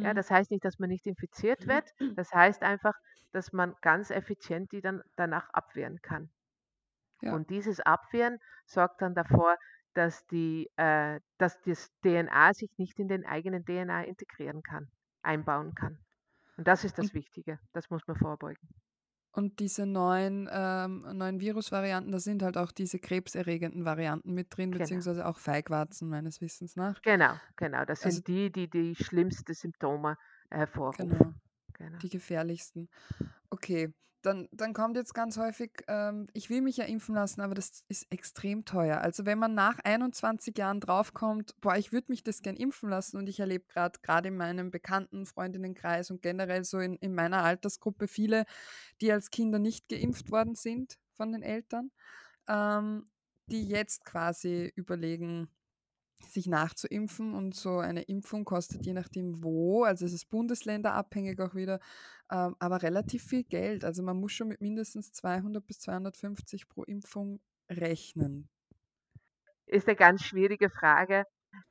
Ja, 0.00 0.12
Mhm. 0.12 0.14
das 0.14 0.30
heißt 0.30 0.50
nicht, 0.50 0.64
dass 0.64 0.78
man 0.78 0.90
nicht 0.90 1.06
infiziert 1.06 1.66
wird. 1.68 1.90
Das 2.16 2.32
heißt 2.32 2.62
einfach, 2.62 2.94
dass 3.32 3.52
man 3.52 3.76
ganz 3.82 4.10
effizient 4.10 4.72
die 4.72 4.80
dann 4.82 5.02
danach 5.16 5.48
abwehren 5.50 6.00
kann. 6.02 6.30
Ja. 7.22 7.40
Und 7.40 7.48
dieses 7.48 7.80
Abwehren 7.80 8.38
sorgt 8.66 9.00
dann 9.00 9.14
davor, 9.14 9.56
dass, 9.94 10.26
die, 10.26 10.68
äh, 10.76 11.20
dass 11.38 11.60
das 11.62 11.90
DNA 12.02 12.52
sich 12.54 12.70
nicht 12.78 12.98
in 12.98 13.08
den 13.08 13.24
eigenen 13.26 13.64
DNA 13.64 14.04
integrieren 14.04 14.62
kann, 14.62 14.88
einbauen 15.22 15.74
kann. 15.74 15.98
Und 16.56 16.68
das 16.68 16.84
ist 16.84 16.98
das 16.98 17.14
Wichtige. 17.14 17.58
Das 17.72 17.90
muss 17.90 18.06
man 18.06 18.16
vorbeugen. 18.16 18.68
Und 19.32 19.60
diese 19.60 19.86
neuen, 19.86 20.48
ähm, 20.52 21.06
neuen 21.16 21.40
Virusvarianten, 21.40 22.10
da 22.10 22.18
sind 22.18 22.42
halt 22.42 22.56
auch 22.56 22.72
diese 22.72 22.98
krebserregenden 22.98 23.84
Varianten 23.84 24.32
mit 24.34 24.56
drin, 24.56 24.72
Genau. 24.72 24.82
beziehungsweise 24.82 25.24
auch 25.26 25.38
Feigwarzen 25.38 26.08
meines 26.08 26.40
Wissens 26.40 26.74
nach. 26.76 27.00
Genau, 27.02 27.34
genau. 27.56 27.84
Das 27.84 28.04
Also 28.04 28.16
sind 28.16 28.28
die, 28.28 28.50
die 28.52 28.68
die 28.68 28.94
schlimmsten 28.96 29.54
Symptome 29.54 30.16
genau, 30.50 30.58
hervorrufen. 30.60 31.08
Genau. 31.10 31.34
Die 32.02 32.08
gefährlichsten. 32.08 32.88
Okay, 33.50 33.92
dann, 34.22 34.48
dann 34.52 34.74
kommt 34.74 34.96
jetzt 34.96 35.14
ganz 35.14 35.38
häufig, 35.38 35.70
ähm, 35.88 36.28
ich 36.34 36.50
will 36.50 36.60
mich 36.60 36.76
ja 36.76 36.84
impfen 36.84 37.14
lassen, 37.14 37.40
aber 37.40 37.54
das 37.54 37.84
ist 37.88 38.06
extrem 38.10 38.64
teuer. 38.64 39.00
Also 39.00 39.24
wenn 39.24 39.38
man 39.38 39.54
nach 39.54 39.78
21 39.82 40.56
Jahren 40.58 40.80
draufkommt, 40.80 41.54
boah, 41.60 41.76
ich 41.76 41.92
würde 41.92 42.10
mich 42.10 42.22
das 42.22 42.42
gern 42.42 42.56
impfen 42.56 42.90
lassen 42.90 43.16
und 43.16 43.28
ich 43.28 43.40
erlebe 43.40 43.64
gerade 43.68 43.98
gerade 44.02 44.28
in 44.28 44.36
meinem 44.36 44.70
bekannten 44.70 45.26
Freundinnenkreis 45.26 46.10
und 46.10 46.22
generell 46.22 46.64
so 46.64 46.78
in, 46.78 46.96
in 46.96 47.14
meiner 47.14 47.42
Altersgruppe 47.42 48.08
viele, 48.08 48.44
die 49.00 49.10
als 49.10 49.30
Kinder 49.30 49.58
nicht 49.58 49.88
geimpft 49.88 50.30
worden 50.30 50.54
sind 50.54 50.98
von 51.14 51.32
den 51.32 51.42
Eltern, 51.42 51.90
ähm, 52.46 53.10
die 53.46 53.66
jetzt 53.68 54.04
quasi 54.04 54.70
überlegen, 54.76 55.48
sich 56.24 56.46
nachzuimpfen 56.46 57.34
und 57.34 57.54
so 57.54 57.78
eine 57.78 58.02
Impfung 58.02 58.44
kostet 58.44 58.86
je 58.86 58.92
nachdem 58.92 59.42
wo, 59.42 59.84
also 59.84 60.04
es 60.04 60.12
ist 60.12 60.30
bundesländerabhängig 60.30 61.40
auch 61.40 61.54
wieder, 61.54 61.80
ähm, 62.30 62.56
aber 62.58 62.82
relativ 62.82 63.24
viel 63.24 63.44
Geld. 63.44 63.84
Also 63.84 64.02
man 64.02 64.18
muss 64.18 64.32
schon 64.32 64.48
mit 64.48 64.60
mindestens 64.60 65.12
200 65.12 65.66
bis 65.66 65.80
250 65.80 66.68
pro 66.68 66.84
Impfung 66.84 67.40
rechnen. 67.70 68.48
Ist 69.66 69.88
eine 69.88 69.96
ganz 69.96 70.22
schwierige 70.22 70.70
Frage, 70.70 71.24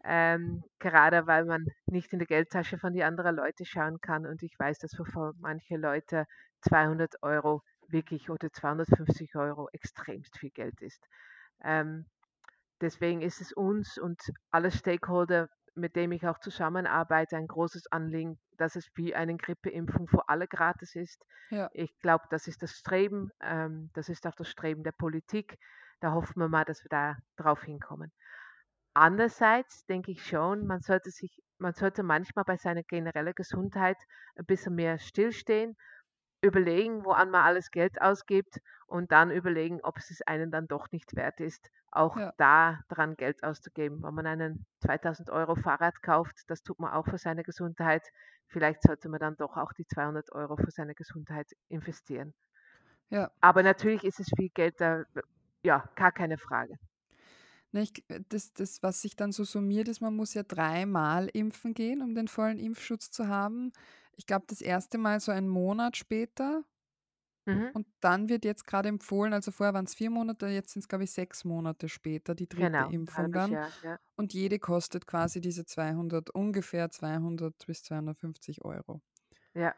ähm, 0.04 0.64
gerade 0.80 1.28
weil 1.28 1.46
man 1.46 1.66
nicht 1.88 2.12
in 2.14 2.20
die 2.20 2.26
Geldtasche 2.26 2.78
von 2.78 2.94
die 2.94 3.04
anderen 3.04 3.36
Leute 3.36 3.66
schauen 3.66 4.00
kann. 4.02 4.26
Und 4.26 4.42
ich 4.44 4.58
weiß, 4.58 4.80
dass 4.80 4.96
für 4.96 5.34
manche 5.40 5.78
Leute 5.78 6.26
200 6.62 7.22
Euro 7.24 7.62
wirklich 7.88 8.30
oder 8.30 8.52
250 8.52 9.36
Euro 9.36 9.68
extremst 9.74 10.38
viel 10.38 10.52
Geld 10.52 10.82
ist. 10.82 11.08
Ähm, 11.64 12.06
deswegen 12.82 13.22
ist 13.22 13.42
es 13.42 13.52
uns 13.54 13.98
und 13.98 14.22
alle 14.52 14.72
Stakeholder, 14.72 15.50
mit 15.76 15.96
denen 15.96 16.14
ich 16.14 16.28
auch 16.28 16.40
zusammenarbeite, 16.40 17.38
ein 17.38 17.48
großes 17.48 17.88
Anliegen, 17.92 18.40
dass 18.58 18.76
es 18.76 18.90
wie 18.96 19.16
eine 19.16 19.36
Grippeimpfung 19.38 20.08
für 20.08 20.28
alle 20.30 20.48
gratis 20.48 20.96
ist. 20.96 21.24
Ja, 21.50 21.72
Ich 21.72 21.98
glaube, 22.00 22.26
das 22.30 22.48
ist 22.48 22.64
das 22.64 22.72
Streben, 22.74 23.32
ähm, 23.42 23.90
das 23.94 24.10
ist 24.10 24.26
auch 24.28 24.36
das 24.36 24.50
Streben 24.50 24.84
der 24.84 24.92
Politik. 24.94 25.58
Da 26.02 26.14
hoffen 26.14 26.40
wir 26.42 26.50
mal, 26.50 26.66
dass 26.66 26.84
wir 26.84 26.90
da 26.90 27.18
drauf 27.38 27.64
hinkommen. 27.64 28.12
Andererseits 28.94 29.86
denke 29.88 30.12
ich 30.12 30.24
schon, 30.26 30.68
man 30.68 30.82
sollte 30.82 31.10
sich, 31.12 31.42
man 31.58 31.74
sollte 31.74 32.04
manchmal 32.04 32.46
bei 32.46 32.56
seiner 32.58 32.84
generellen 32.84 33.34
Gesundheit 33.36 33.98
ein 34.36 34.46
bisschen 34.46 34.76
mehr 34.76 35.00
stillstehen, 35.00 35.76
überlegen, 36.42 37.06
woan 37.06 37.32
man 37.32 37.44
alles 37.46 37.72
Geld 37.72 38.02
ausgibt 38.02 38.60
und 38.90 39.12
dann 39.12 39.32
überlegen, 39.32 39.80
ob 39.84 39.98
es 39.98 40.12
es 40.12 40.22
einen 40.24 40.52
dann 40.52 40.68
doch 40.68 40.92
nicht 40.92 41.16
wert 41.16 41.40
ist, 41.40 41.72
auch 41.92 42.18
ja, 42.18 42.34
da 42.38 42.82
dran 42.90 43.16
Geld 43.16 43.44
auszugeben. 43.44 44.04
Wenn 44.04 44.14
man 44.14 44.28
einen 44.28 44.66
2000 44.82 45.30
Euro 45.30 45.56
Fahrrad 45.56 46.02
kauft, 46.02 46.50
das 46.50 46.64
tut 46.64 46.80
man 46.80 46.94
auch 46.94 47.06
für 47.06 47.18
seine 47.18 47.44
Gesundheit. 47.44 48.04
Vielleicht 48.48 48.84
sollte 48.84 49.10
man 49.10 49.20
dann 49.20 49.38
doch 49.38 49.58
auch 49.58 49.74
die 49.74 49.86
200 49.88 50.32
Euro 50.34 50.58
für 50.58 50.72
seine 50.72 50.96
Gesundheit 50.96 51.48
investieren. 51.70 52.34
ja. 53.10 53.32
Aber 53.42 53.64
natürlich 53.64 54.06
ist 54.06 54.20
es 54.22 54.30
viel 54.38 54.50
Geld 54.50 54.80
da, 54.80 55.04
ja, 55.64 55.90
gar 55.96 56.12
keine 56.14 56.38
Frage. 56.38 56.78
Ne, 57.72 57.84
ich, 57.84 58.04
das, 58.30 58.54
das, 58.54 58.82
was 58.82 59.02
sich 59.02 59.16
dann 59.16 59.32
so 59.32 59.44
summiert, 59.44 59.88
ist, 59.88 60.02
man 60.02 60.16
muss 60.16 60.34
ja 60.34 60.44
dreimal 60.44 61.30
impfen 61.34 61.74
gehen, 61.74 62.02
um 62.02 62.16
den 62.16 62.28
vollen 62.28 62.58
Impfschutz 62.58 63.12
zu 63.12 63.28
haben. 63.28 63.72
Ich 64.16 64.26
glaube, 64.26 64.46
das 64.48 64.62
erste 64.62 64.98
Mal 64.98 65.20
so 65.20 65.32
einen 65.32 65.48
Monat 65.50 65.96
später 65.96 66.64
Mhm. 67.48 67.74
Und 67.74 67.88
dann 68.02 68.30
wird 68.30 68.46
jetzt 68.46 68.66
gerade 68.68 68.90
empfohlen, 68.90 69.34
also 69.34 69.52
vorher 69.52 69.74
waren 69.74 69.86
es 69.86 69.96
vier 69.96 70.10
Monate, 70.12 70.48
jetzt 70.48 70.74
sind 70.74 70.82
es, 70.82 70.88
glaube 70.88 71.04
ich, 71.06 71.12
sechs 71.12 71.46
Monate 71.46 71.90
später, 71.90 72.36
die 72.36 72.48
dritte 72.50 72.84
Genau, 72.84 72.92
Impfung 72.92 73.32
halbes 73.32 73.34
dann. 73.34 73.50
Jahr, 73.50 73.74
ja. 73.82 73.98
Und 74.18 74.34
jede 74.34 74.60
kostet 74.60 75.08
quasi 75.08 75.42
diese 75.42 75.66
200, 75.66 76.30
ungefähr 76.32 76.92
200 76.92 77.66
bis 77.68 77.84
250 77.84 78.66
Euro. 78.66 79.02
Ja. 79.54 79.76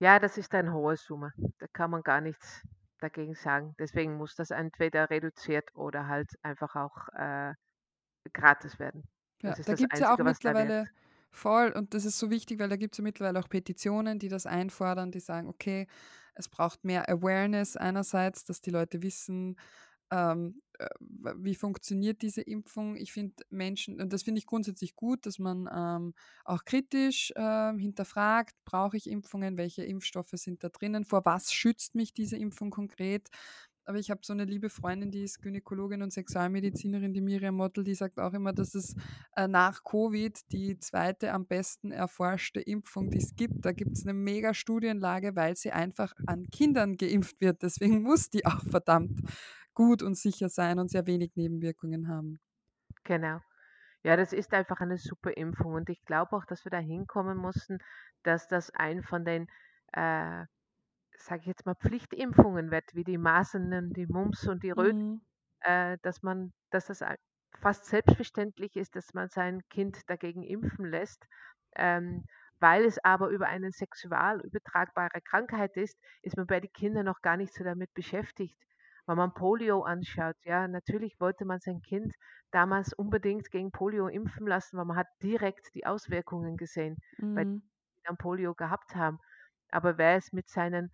Ja, 0.00 0.18
das 0.18 0.38
ist 0.38 0.54
eine 0.54 0.72
hohe 0.72 0.96
Summe. 0.96 1.32
Da 1.58 1.66
kann 1.68 1.90
man 1.90 2.02
gar 2.02 2.20
nichts 2.20 2.62
dagegen 2.98 3.34
sagen. 3.34 3.74
Deswegen 3.78 4.16
muss 4.16 4.34
das 4.34 4.50
entweder 4.50 5.10
reduziert 5.10 5.74
oder 5.74 6.06
halt 6.08 6.30
einfach 6.42 6.74
auch 6.76 7.08
äh, 7.14 7.54
gratis 8.32 8.78
werden. 8.78 9.08
Ja, 9.42 9.54
Das 9.54 9.60
ist 9.60 9.72
da 9.72 9.72
das 9.72 9.74
gibt 9.74 9.94
es 9.94 10.00
ja 10.00 10.12
auch 10.14 10.18
Einzige, 10.18 10.24
was 10.24 10.40
da 10.42 10.54
mittlerweile. 10.54 10.88
Voll, 11.34 11.72
und 11.72 11.94
das 11.94 12.04
ist 12.04 12.18
so 12.18 12.30
wichtig, 12.30 12.58
weil 12.58 12.68
da 12.68 12.76
gibt 12.76 12.94
es 12.94 12.98
ja 12.98 13.04
mittlerweile 13.04 13.40
auch 13.40 13.48
Petitionen, 13.48 14.18
die 14.18 14.28
das 14.28 14.46
einfordern, 14.46 15.10
die 15.10 15.20
sagen, 15.20 15.48
okay, 15.48 15.86
es 16.34 16.48
braucht 16.48 16.84
mehr 16.84 17.08
Awareness 17.08 17.76
einerseits, 17.76 18.44
dass 18.44 18.60
die 18.60 18.70
Leute 18.70 19.02
wissen, 19.02 19.56
ähm, 20.10 20.62
äh, 20.78 20.88
wie 21.36 21.54
funktioniert 21.54 22.22
diese 22.22 22.42
Impfung. 22.42 22.96
Ich 22.96 23.12
finde 23.12 23.34
Menschen, 23.50 24.00
und 24.00 24.12
das 24.12 24.22
finde 24.24 24.38
ich 24.40 24.46
grundsätzlich 24.46 24.96
gut, 24.96 25.26
dass 25.26 25.38
man 25.38 25.68
ähm, 25.74 26.14
auch 26.44 26.64
kritisch 26.64 27.32
ähm, 27.36 27.78
hinterfragt, 27.78 28.54
brauche 28.64 28.96
ich 28.96 29.08
Impfungen, 29.08 29.56
welche 29.56 29.84
Impfstoffe 29.84 30.32
sind 30.34 30.64
da 30.64 30.68
drinnen, 30.68 31.04
vor 31.04 31.24
was 31.24 31.52
schützt 31.52 31.94
mich 31.94 32.12
diese 32.14 32.36
Impfung 32.36 32.70
konkret. 32.70 33.28
Aber 33.84 33.98
ich 33.98 34.10
habe 34.10 34.20
so 34.24 34.32
eine 34.32 34.44
liebe 34.44 34.70
Freundin, 34.70 35.10
die 35.10 35.22
ist 35.22 35.42
Gynäkologin 35.42 36.02
und 36.02 36.12
Sexualmedizinerin, 36.12 37.12
die 37.12 37.20
Miriam 37.20 37.56
Mottel, 37.56 37.84
die 37.84 37.94
sagt 37.94 38.18
auch 38.18 38.32
immer, 38.32 38.52
dass 38.52 38.74
es 38.74 38.96
äh, 39.36 39.46
nach 39.46 39.84
Covid 39.84 40.52
die 40.52 40.78
zweite 40.78 41.32
am 41.32 41.46
besten 41.46 41.92
erforschte 41.92 42.60
Impfung, 42.60 43.10
die 43.10 43.18
es 43.18 43.36
gibt. 43.36 43.64
Da 43.64 43.72
gibt 43.72 43.92
es 43.92 44.04
eine 44.04 44.14
mega 44.14 44.54
Studienlage, 44.54 45.36
weil 45.36 45.56
sie 45.56 45.72
einfach 45.72 46.14
an 46.26 46.48
Kindern 46.50 46.96
geimpft 46.96 47.40
wird. 47.40 47.62
Deswegen 47.62 48.02
muss 48.02 48.30
die 48.30 48.46
auch 48.46 48.62
verdammt 48.62 49.20
gut 49.74 50.02
und 50.02 50.16
sicher 50.16 50.48
sein 50.48 50.78
und 50.78 50.90
sehr 50.90 51.06
wenig 51.06 51.32
Nebenwirkungen 51.36 52.08
haben. 52.08 52.40
Genau. 53.04 53.40
Ja, 54.02 54.16
das 54.16 54.32
ist 54.32 54.52
einfach 54.52 54.80
eine 54.80 54.98
super 54.98 55.36
Impfung. 55.36 55.74
Und 55.74 55.88
ich 55.88 56.04
glaube 56.04 56.36
auch, 56.36 56.44
dass 56.44 56.64
wir 56.64 56.70
da 56.70 56.78
hinkommen 56.78 57.36
mussten, 57.36 57.78
dass 58.22 58.48
das 58.48 58.70
ein 58.70 59.02
von 59.02 59.24
den, 59.24 59.48
äh, 59.92 60.44
sage 61.18 61.42
ich 61.42 61.46
jetzt 61.46 61.66
mal, 61.66 61.74
Pflichtimpfungen 61.76 62.70
wird, 62.70 62.94
wie 62.94 63.04
die 63.04 63.18
Masern, 63.18 63.92
die 63.92 64.06
Mumps 64.06 64.46
und 64.48 64.62
die 64.62 64.70
Röteln. 64.70 64.98
Mhm. 65.00 65.20
äh, 65.60 65.98
dass 66.02 66.22
man, 66.22 66.52
dass 66.70 66.86
das 66.86 67.02
fast 67.60 67.86
selbstverständlich 67.86 68.76
ist, 68.76 68.96
dass 68.96 69.14
man 69.14 69.28
sein 69.28 69.62
Kind 69.70 70.08
dagegen 70.10 70.42
impfen 70.42 70.86
lässt. 70.86 71.26
Ähm, 71.76 72.24
weil 72.60 72.84
es 72.84 73.02
aber 73.04 73.28
über 73.30 73.46
eine 73.48 73.72
sexual 73.72 74.40
übertragbare 74.42 75.20
Krankheit 75.22 75.76
ist, 75.76 75.98
ist 76.22 76.36
man 76.36 76.46
bei 76.46 76.60
den 76.60 76.72
Kindern 76.72 77.06
noch 77.06 77.20
gar 77.20 77.36
nicht 77.36 77.52
so 77.54 77.64
damit 77.64 77.92
beschäftigt. 77.94 78.58
Wenn 79.06 79.16
man 79.16 79.34
Polio 79.34 79.82
anschaut, 79.82 80.36
ja, 80.44 80.68
natürlich 80.68 81.16
wollte 81.20 81.44
man 81.44 81.60
sein 81.60 81.80
Kind 81.82 82.14
damals 82.52 82.92
unbedingt 82.94 83.50
gegen 83.50 83.70
Polio 83.72 84.08
impfen 84.08 84.46
lassen, 84.46 84.78
weil 84.78 84.84
man 84.86 84.96
hat 84.96 85.08
direkt 85.22 85.74
die 85.74 85.84
Auswirkungen 85.86 86.56
gesehen, 86.56 86.96
Mhm. 87.18 87.62
die 87.96 88.02
dann 88.04 88.16
Polio 88.16 88.54
gehabt 88.54 88.94
haben. 88.94 89.18
Aber 89.70 89.98
wer 89.98 90.16
ist 90.16 90.32
mit 90.32 90.48
seinem 90.48 90.90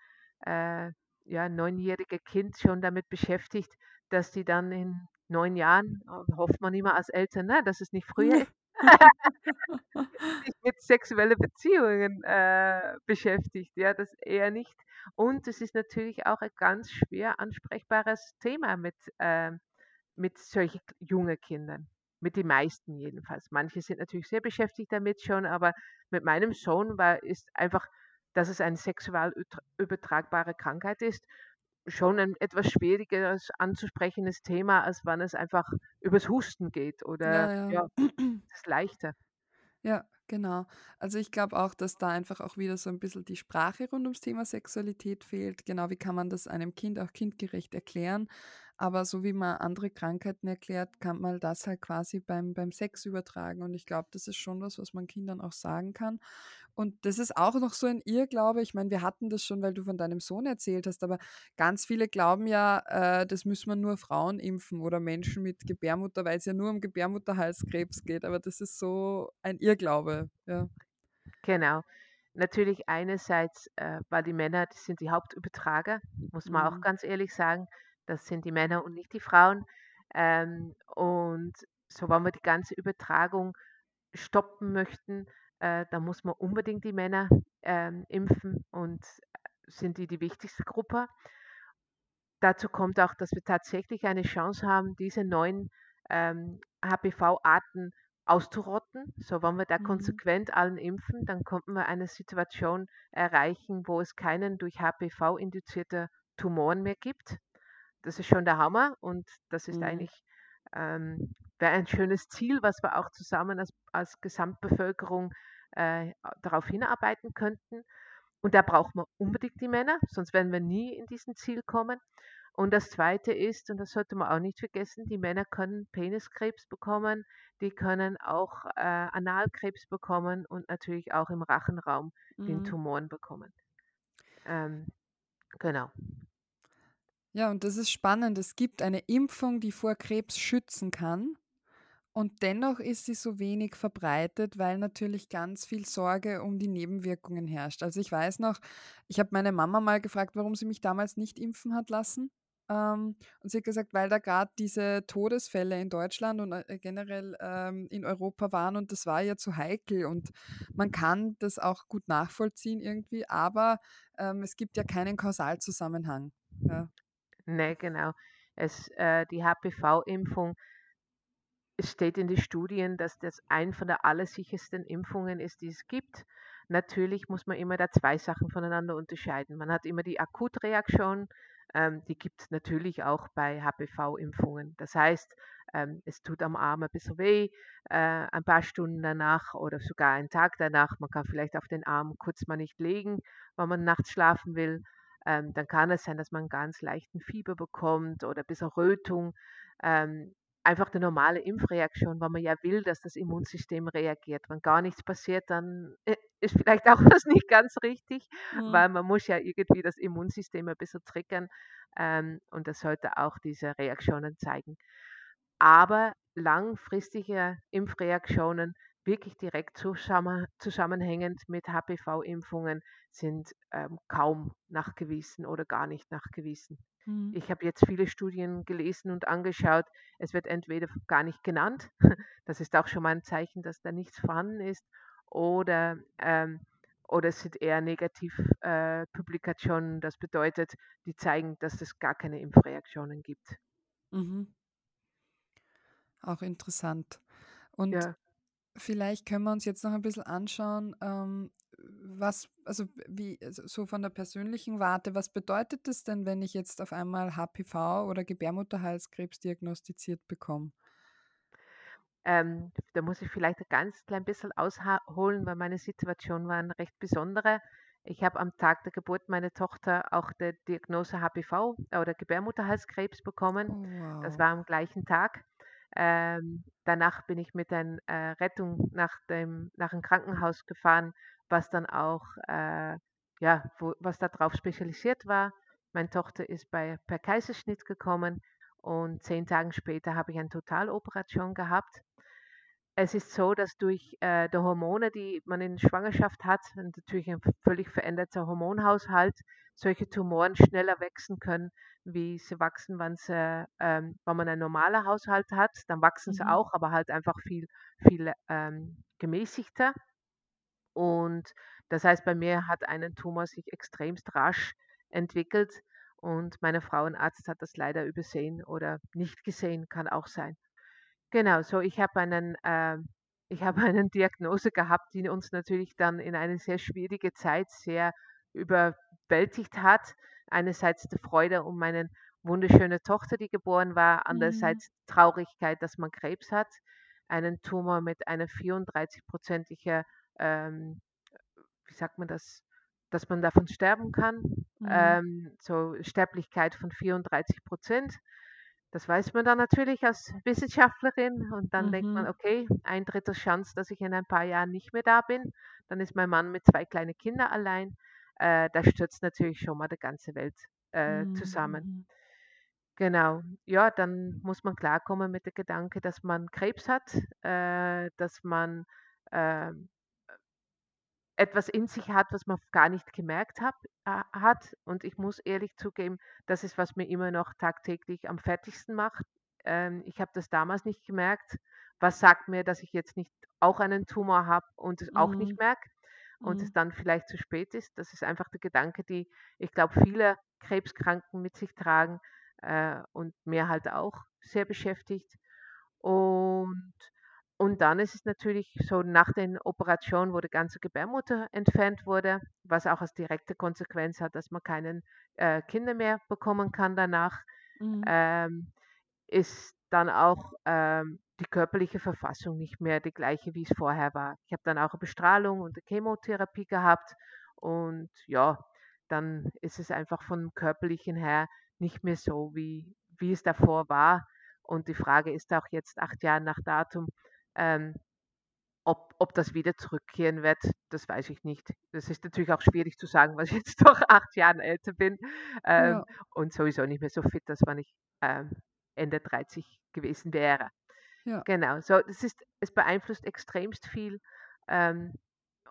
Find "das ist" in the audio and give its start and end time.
37.96-38.66, 54.12-54.36, 57.04-57.36, 68.38-68.78, 108.02-108.26, 109.50-109.82, 137.64-137.90, 232.44-232.74, 376.46-376.78, 387.98-388.22, 431.92-432.24, 442.02-442.42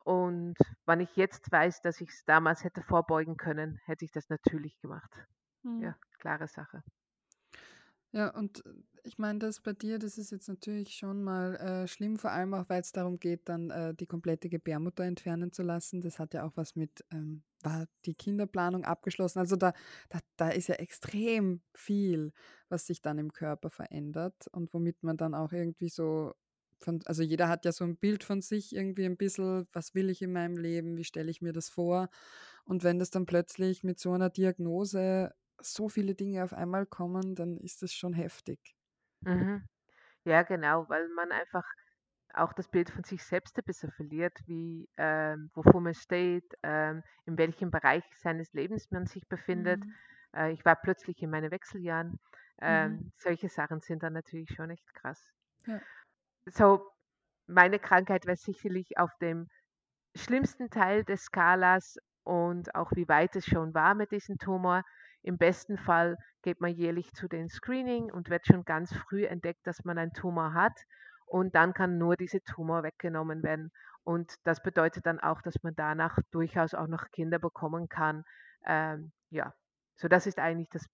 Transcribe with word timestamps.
und 0.05 0.55
wenn 0.85 1.01
ich 1.01 1.15
jetzt 1.17 1.51
weiß, 1.51 1.81
dass 1.81 2.01
ich 2.01 2.09
es 2.09 2.23
damals 2.25 2.63
hätte 2.63 2.83
vorbeugen 2.83 3.37
können, 3.37 3.79
hätte 3.85 4.05
ich 4.05 4.11
das 4.11 4.29
natürlich 4.29 4.79
gemacht. 4.81 5.11
Mhm. 5.63 5.83
Ja, 5.83 5.97
klare 6.19 6.47
Sache. 6.47 6.83
Ja, 8.12 8.30
und 8.36 8.65
äh, 8.65 8.69
ich 9.04 9.17
meine, 9.17 9.39
das 9.39 9.62
bei 9.62 9.74
dir, 9.74 9.98
das 10.00 10.17
ist 10.17 10.32
jetzt 10.32 10.48
natürlich 10.50 10.95
schon 10.95 11.24
mal 11.24 11.56
äh, 11.56 11.88
schlimm, 11.88 12.17
vor 12.17 12.32
allem 12.32 12.54
auch, 12.54 12.67
weil 12.69 12.82
es 12.82 12.91
darum 12.91 13.19
geht, 13.19 13.48
dann 13.48 13.69
äh, 13.69 13.93
die 13.95 14.06
komplette 14.08 14.50
Gebärmutter 14.50 15.04
entfernen 15.04 15.52
zu 15.52 15.63
lassen. 15.63 16.02
Das 16.02 16.19
hat 16.19 16.34
ja 16.34 16.43
auch 16.45 16.52
was 16.56 16.76
mit, 16.76 17.04
ähm, 17.12 17.43
war 17.63 17.86
die 18.06 18.15
Kinderplanung 18.15 18.84
abgeschlossen? 18.84 19.39
Also 19.39 19.56
da, 19.56 19.74
da, 20.10 20.19
da 20.38 20.50
ist 20.50 20.67
ja 20.67 20.76
extrem 20.76 21.62
viel, 21.74 22.34
was 22.67 22.88
sich 22.88 23.02
dann 23.02 23.17
im 23.19 23.32
Körper 23.32 23.69
verändert 23.69 24.48
und 24.52 24.74
womit 24.74 25.02
man 25.04 25.17
dann 25.17 25.34
auch 25.34 25.52
irgendwie 25.54 25.89
so 25.89 26.34
von, 26.82 27.02
also 27.06 27.24
jeder 27.24 27.50
hat 27.50 27.65
ja 27.65 27.72
so 27.72 27.84
ein 27.84 27.98
Bild 27.98 28.24
von 28.24 28.41
sich 28.41 28.74
irgendwie 28.76 29.06
ein 29.06 29.17
bisschen, 29.17 29.67
was 29.74 29.95
will 29.95 30.10
ich 30.10 30.22
in 30.22 30.32
meinem 30.32 30.58
Leben, 30.58 30.98
wie 30.98 31.04
stelle 31.04 31.30
ich 31.32 31.41
mir 31.41 31.52
das 31.54 31.69
vor? 31.69 32.10
Und 32.65 32.84
wenn 32.84 33.00
das 33.00 33.10
dann 33.12 33.26
plötzlich 33.26 33.84
mit 33.84 34.00
so 34.00 34.12
einer 34.13 34.30
Diagnose 34.30 35.34
so 35.62 35.89
viele 35.89 36.15
Dinge 36.15 36.43
auf 36.43 36.54
einmal 36.54 36.86
kommen, 36.86 37.36
dann 37.36 37.58
ist 37.58 37.82
das 37.82 37.93
schon 37.93 38.13
heftig. 38.13 38.76
Mhm. 39.22 39.63
Ja, 40.26 40.43
genau, 40.43 40.89
weil 40.89 41.10
man 41.10 41.32
einfach 41.32 41.65
auch 42.34 42.54
das 42.54 42.69
Bild 42.69 42.89
von 42.91 43.04
sich 43.04 43.24
selbst 43.24 43.58
ein 43.58 43.65
bisschen 43.65 43.91
verliert, 43.91 44.38
wie, 44.48 44.89
ähm, 44.98 45.52
wofür 45.56 45.82
man 45.82 45.93
steht, 45.95 46.45
ähm, 46.63 47.04
in 47.26 47.38
welchem 47.38 47.72
Bereich 47.72 48.04
seines 48.17 48.54
Lebens 48.54 48.91
man 48.91 49.08
sich 49.08 49.28
befindet. 49.30 49.84
Mhm. 49.84 49.95
Äh, 50.36 50.52
ich 50.54 50.65
war 50.65 50.76
plötzlich 50.78 51.22
in 51.24 51.32
meinen 51.32 51.52
Wechseljahren. 51.52 52.19
Mhm. 52.67 53.04
Ähm, 53.04 53.12
solche 53.17 53.50
Sachen 53.50 53.82
sind 53.82 54.04
dann 54.04 54.13
natürlich 54.13 54.52
schon 54.56 54.69
echt 54.72 54.93
krass. 54.95 55.32
Ja. 55.65 55.82
So, 56.45 56.91
meine 57.48 57.80
Krankheit 57.80 58.26
war 58.28 58.36
sicherlich 58.36 58.98
auf 58.98 59.12
dem 59.22 59.48
schlimmsten 60.15 60.69
Teil 60.69 61.04
des 61.06 61.24
Skalas 61.26 61.98
und 62.24 62.76
auch 62.76 62.91
wie 62.93 63.08
weit 63.08 63.36
es 63.36 63.45
schon 63.45 63.74
war 63.74 63.95
mit 63.95 64.12
diesem 64.12 64.38
Tumor. 64.38 64.84
Im 65.21 65.38
besten 65.38 65.77
Fall 65.77 66.17
geht 66.41 66.62
man 66.62 66.71
jährlich 66.71 67.13
zu 67.13 67.27
den 67.27 67.49
Screening 67.49 68.12
und 68.12 68.29
wird 68.29 68.45
schon 68.45 68.63
ganz 68.65 68.93
früh 68.93 69.25
entdeckt, 69.25 69.65
dass 69.67 69.84
man 69.84 69.97
einen 69.97 70.13
Tumor 70.13 70.53
hat. 70.53 70.79
Und 71.25 71.55
dann 71.55 71.73
kann 71.73 71.97
nur 71.97 72.15
dieser 72.15 72.41
Tumor 72.41 72.84
weggenommen 72.84 73.43
werden. 73.43 73.71
Und 74.03 74.36
das 74.43 74.63
bedeutet 74.63 75.05
dann 75.05 75.19
auch, 75.19 75.41
dass 75.41 75.62
man 75.62 75.75
danach 75.75 76.17
durchaus 76.32 76.73
auch 76.73 76.88
noch 76.88 77.12
Kinder 77.12 77.38
bekommen 77.38 77.89
kann. 77.89 78.23
Ähm, 78.65 79.12
ja, 79.29 79.53
so 79.95 80.08
das 80.08 80.25
ist 80.25 80.39
eigentlich 80.39 80.69
das 80.69 80.88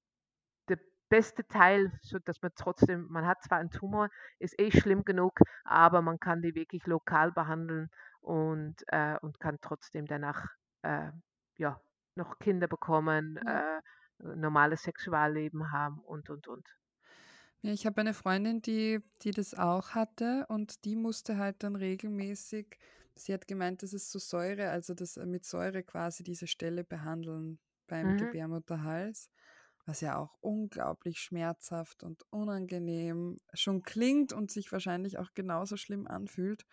der 0.67 0.79
beste 1.09 1.47
Teil, 1.47 1.91
so 2.01 2.19
dass 2.19 2.41
man 2.41 2.51
trotzdem, 2.55 3.07
man 3.09 3.25
hat 3.25 3.43
zwar 3.43 3.59
einen 3.59 3.71
Tumor, 3.71 4.09
ist 4.39 4.59
eh 4.59 4.71
schlimm 4.71 5.05
genug, 5.05 5.39
aber 5.63 6.01
man 6.01 6.19
kann 6.19 6.41
die 6.41 6.55
wirklich 6.55 6.85
lokal 6.87 7.31
behandeln 7.31 7.89
und, 8.21 8.75
äh, 8.87 9.17
und 9.21 9.39
kann 9.39 9.59
trotzdem 9.61 10.07
danach 10.07 10.47
äh, 10.81 11.11
ja, 11.57 11.79
noch 12.15 12.39
Kinder 12.39 12.67
bekommen, 12.67 13.37
äh, 13.37 13.81
normales 14.19 14.83
Sexualleben 14.83 15.71
haben 15.71 15.99
und 15.99 16.29
und 16.29 16.47
und. 16.47 16.67
Ja, 17.61 17.71
ich 17.73 17.85
habe 17.85 18.01
eine 18.01 18.13
Freundin, 18.13 18.61
die, 18.61 18.99
die 19.21 19.31
das 19.31 19.53
auch 19.55 19.89
hatte 19.91 20.45
und 20.49 20.85
die 20.85 20.95
musste 20.95 21.37
halt 21.37 21.63
dann 21.63 21.75
regelmäßig, 21.75 22.77
sie 23.15 23.33
hat 23.33 23.47
gemeint, 23.47 23.81
das 23.83 23.93
ist 23.93 24.11
so 24.11 24.19
Säure, 24.19 24.69
also 24.69 24.93
das 24.93 25.17
äh, 25.17 25.25
mit 25.25 25.45
Säure 25.45 25.83
quasi 25.83 26.23
diese 26.23 26.47
Stelle 26.47 26.83
behandeln 26.83 27.59
beim 27.87 28.11
Mhm. 28.11 28.15
Gebärmutterhals, 28.15 29.29
was 29.85 30.01
ja 30.01 30.17
auch 30.17 30.35
unglaublich 30.41 31.19
schmerzhaft 31.19 32.03
und 32.03 32.23
unangenehm 32.31 33.37
schon 33.53 33.81
klingt 33.83 34.33
und 34.33 34.51
sich 34.51 34.71
wahrscheinlich 34.71 35.17
auch 35.17 35.33
genauso 35.33 35.77
schlimm 35.77 36.07
anfühlt. 36.07 36.65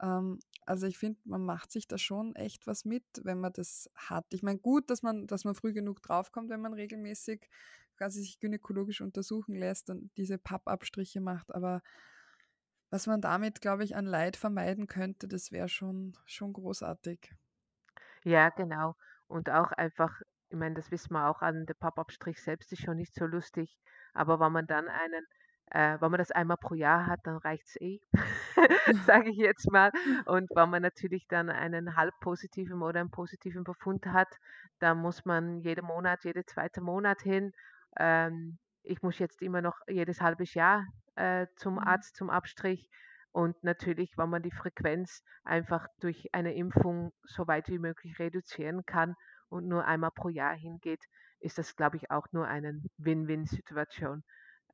Ähm, 0.00 0.40
also 0.66 0.86
ich 0.86 0.98
finde, 0.98 1.20
man 1.24 1.44
macht 1.44 1.72
sich 1.72 1.88
da 1.88 1.98
schon 1.98 2.34
echt 2.36 2.66
was 2.66 2.84
mit, 2.84 3.04
wenn 3.22 3.40
man 3.40 3.52
das 3.52 3.90
hat. 3.94 4.26
Ich 4.32 4.42
meine, 4.42 4.58
gut, 4.58 4.90
dass 4.90 5.02
man, 5.02 5.26
dass 5.26 5.44
man 5.44 5.54
früh 5.54 5.72
genug 5.72 6.02
draufkommt, 6.02 6.50
wenn 6.50 6.60
man 6.60 6.74
regelmäßig 6.74 7.48
quasi 7.96 8.20
sich 8.22 8.40
gynäkologisch 8.40 9.00
untersuchen 9.00 9.54
lässt 9.54 9.90
und 9.90 10.10
diese 10.16 10.38
Pappabstriche 10.38 11.20
macht, 11.20 11.54
aber 11.54 11.82
was 12.90 13.06
man 13.06 13.20
damit, 13.20 13.60
glaube 13.60 13.84
ich, 13.84 13.94
an 13.94 14.04
Leid 14.04 14.36
vermeiden 14.36 14.86
könnte, 14.86 15.28
das 15.28 15.52
wäre 15.52 15.68
schon, 15.68 16.16
schon 16.26 16.52
großartig. 16.52 17.32
Ja, 18.24 18.50
genau. 18.50 18.96
Und 19.28 19.48
auch 19.48 19.70
einfach, 19.72 20.20
ich 20.48 20.56
meine, 20.56 20.74
das 20.74 20.90
wissen 20.90 21.12
wir 21.12 21.28
auch 21.28 21.40
an 21.40 21.66
der 21.66 21.74
Pappabstrich 21.74 22.42
selbst 22.42 22.72
ist 22.72 22.82
schon 22.82 22.96
nicht 22.96 23.14
so 23.14 23.26
lustig, 23.26 23.78
aber 24.12 24.40
wenn 24.40 24.52
man 24.52 24.66
dann 24.66 24.88
einen 24.88 25.26
äh, 25.70 25.96
wenn 26.00 26.10
man 26.10 26.18
das 26.18 26.30
einmal 26.30 26.56
pro 26.56 26.74
Jahr 26.74 27.06
hat, 27.06 27.20
dann 27.24 27.36
reicht's 27.38 27.76
eh, 27.80 28.00
sage 29.06 29.30
ich 29.30 29.36
jetzt 29.36 29.70
mal. 29.70 29.90
Und 30.26 30.50
wenn 30.54 30.70
man 30.70 30.82
natürlich 30.82 31.26
dann 31.28 31.50
einen 31.50 31.96
halb 31.96 32.14
positiven 32.20 32.82
oder 32.82 33.00
einen 33.00 33.10
positiven 33.10 33.64
Befund 33.64 34.06
hat, 34.06 34.28
dann 34.78 34.98
muss 34.98 35.24
man 35.24 35.60
jeden 35.60 35.84
Monat, 35.86 36.24
jede 36.24 36.44
zweite 36.44 36.80
Monat 36.80 37.20
hin. 37.22 37.52
Ähm, 37.98 38.58
ich 38.82 39.02
muss 39.02 39.18
jetzt 39.18 39.42
immer 39.42 39.62
noch 39.62 39.78
jedes 39.88 40.20
halbes 40.20 40.54
Jahr 40.54 40.86
äh, 41.16 41.46
zum 41.56 41.74
Mhm. 41.74 41.80
Arzt, 41.80 42.16
zum 42.16 42.30
Abstrich. 42.30 42.88
Und 43.32 43.62
natürlich, 43.62 44.16
wenn 44.18 44.28
man 44.30 44.42
die 44.42 44.50
Frequenz 44.50 45.22
einfach 45.44 45.86
durch 46.00 46.28
eine 46.34 46.54
Impfung 46.54 47.12
so 47.24 47.46
weit 47.46 47.68
wie 47.68 47.78
möglich 47.78 48.18
reduzieren 48.18 48.84
kann 48.86 49.14
und 49.48 49.68
nur 49.68 49.84
einmal 49.84 50.10
pro 50.10 50.28
Jahr 50.28 50.54
hingeht, 50.56 51.04
ist 51.38 51.58
das, 51.58 51.76
glaube 51.76 51.96
ich, 51.96 52.10
auch 52.10 52.26
nur 52.32 52.46
eine 52.48 52.82
Win-Win-Situation. 52.98 54.24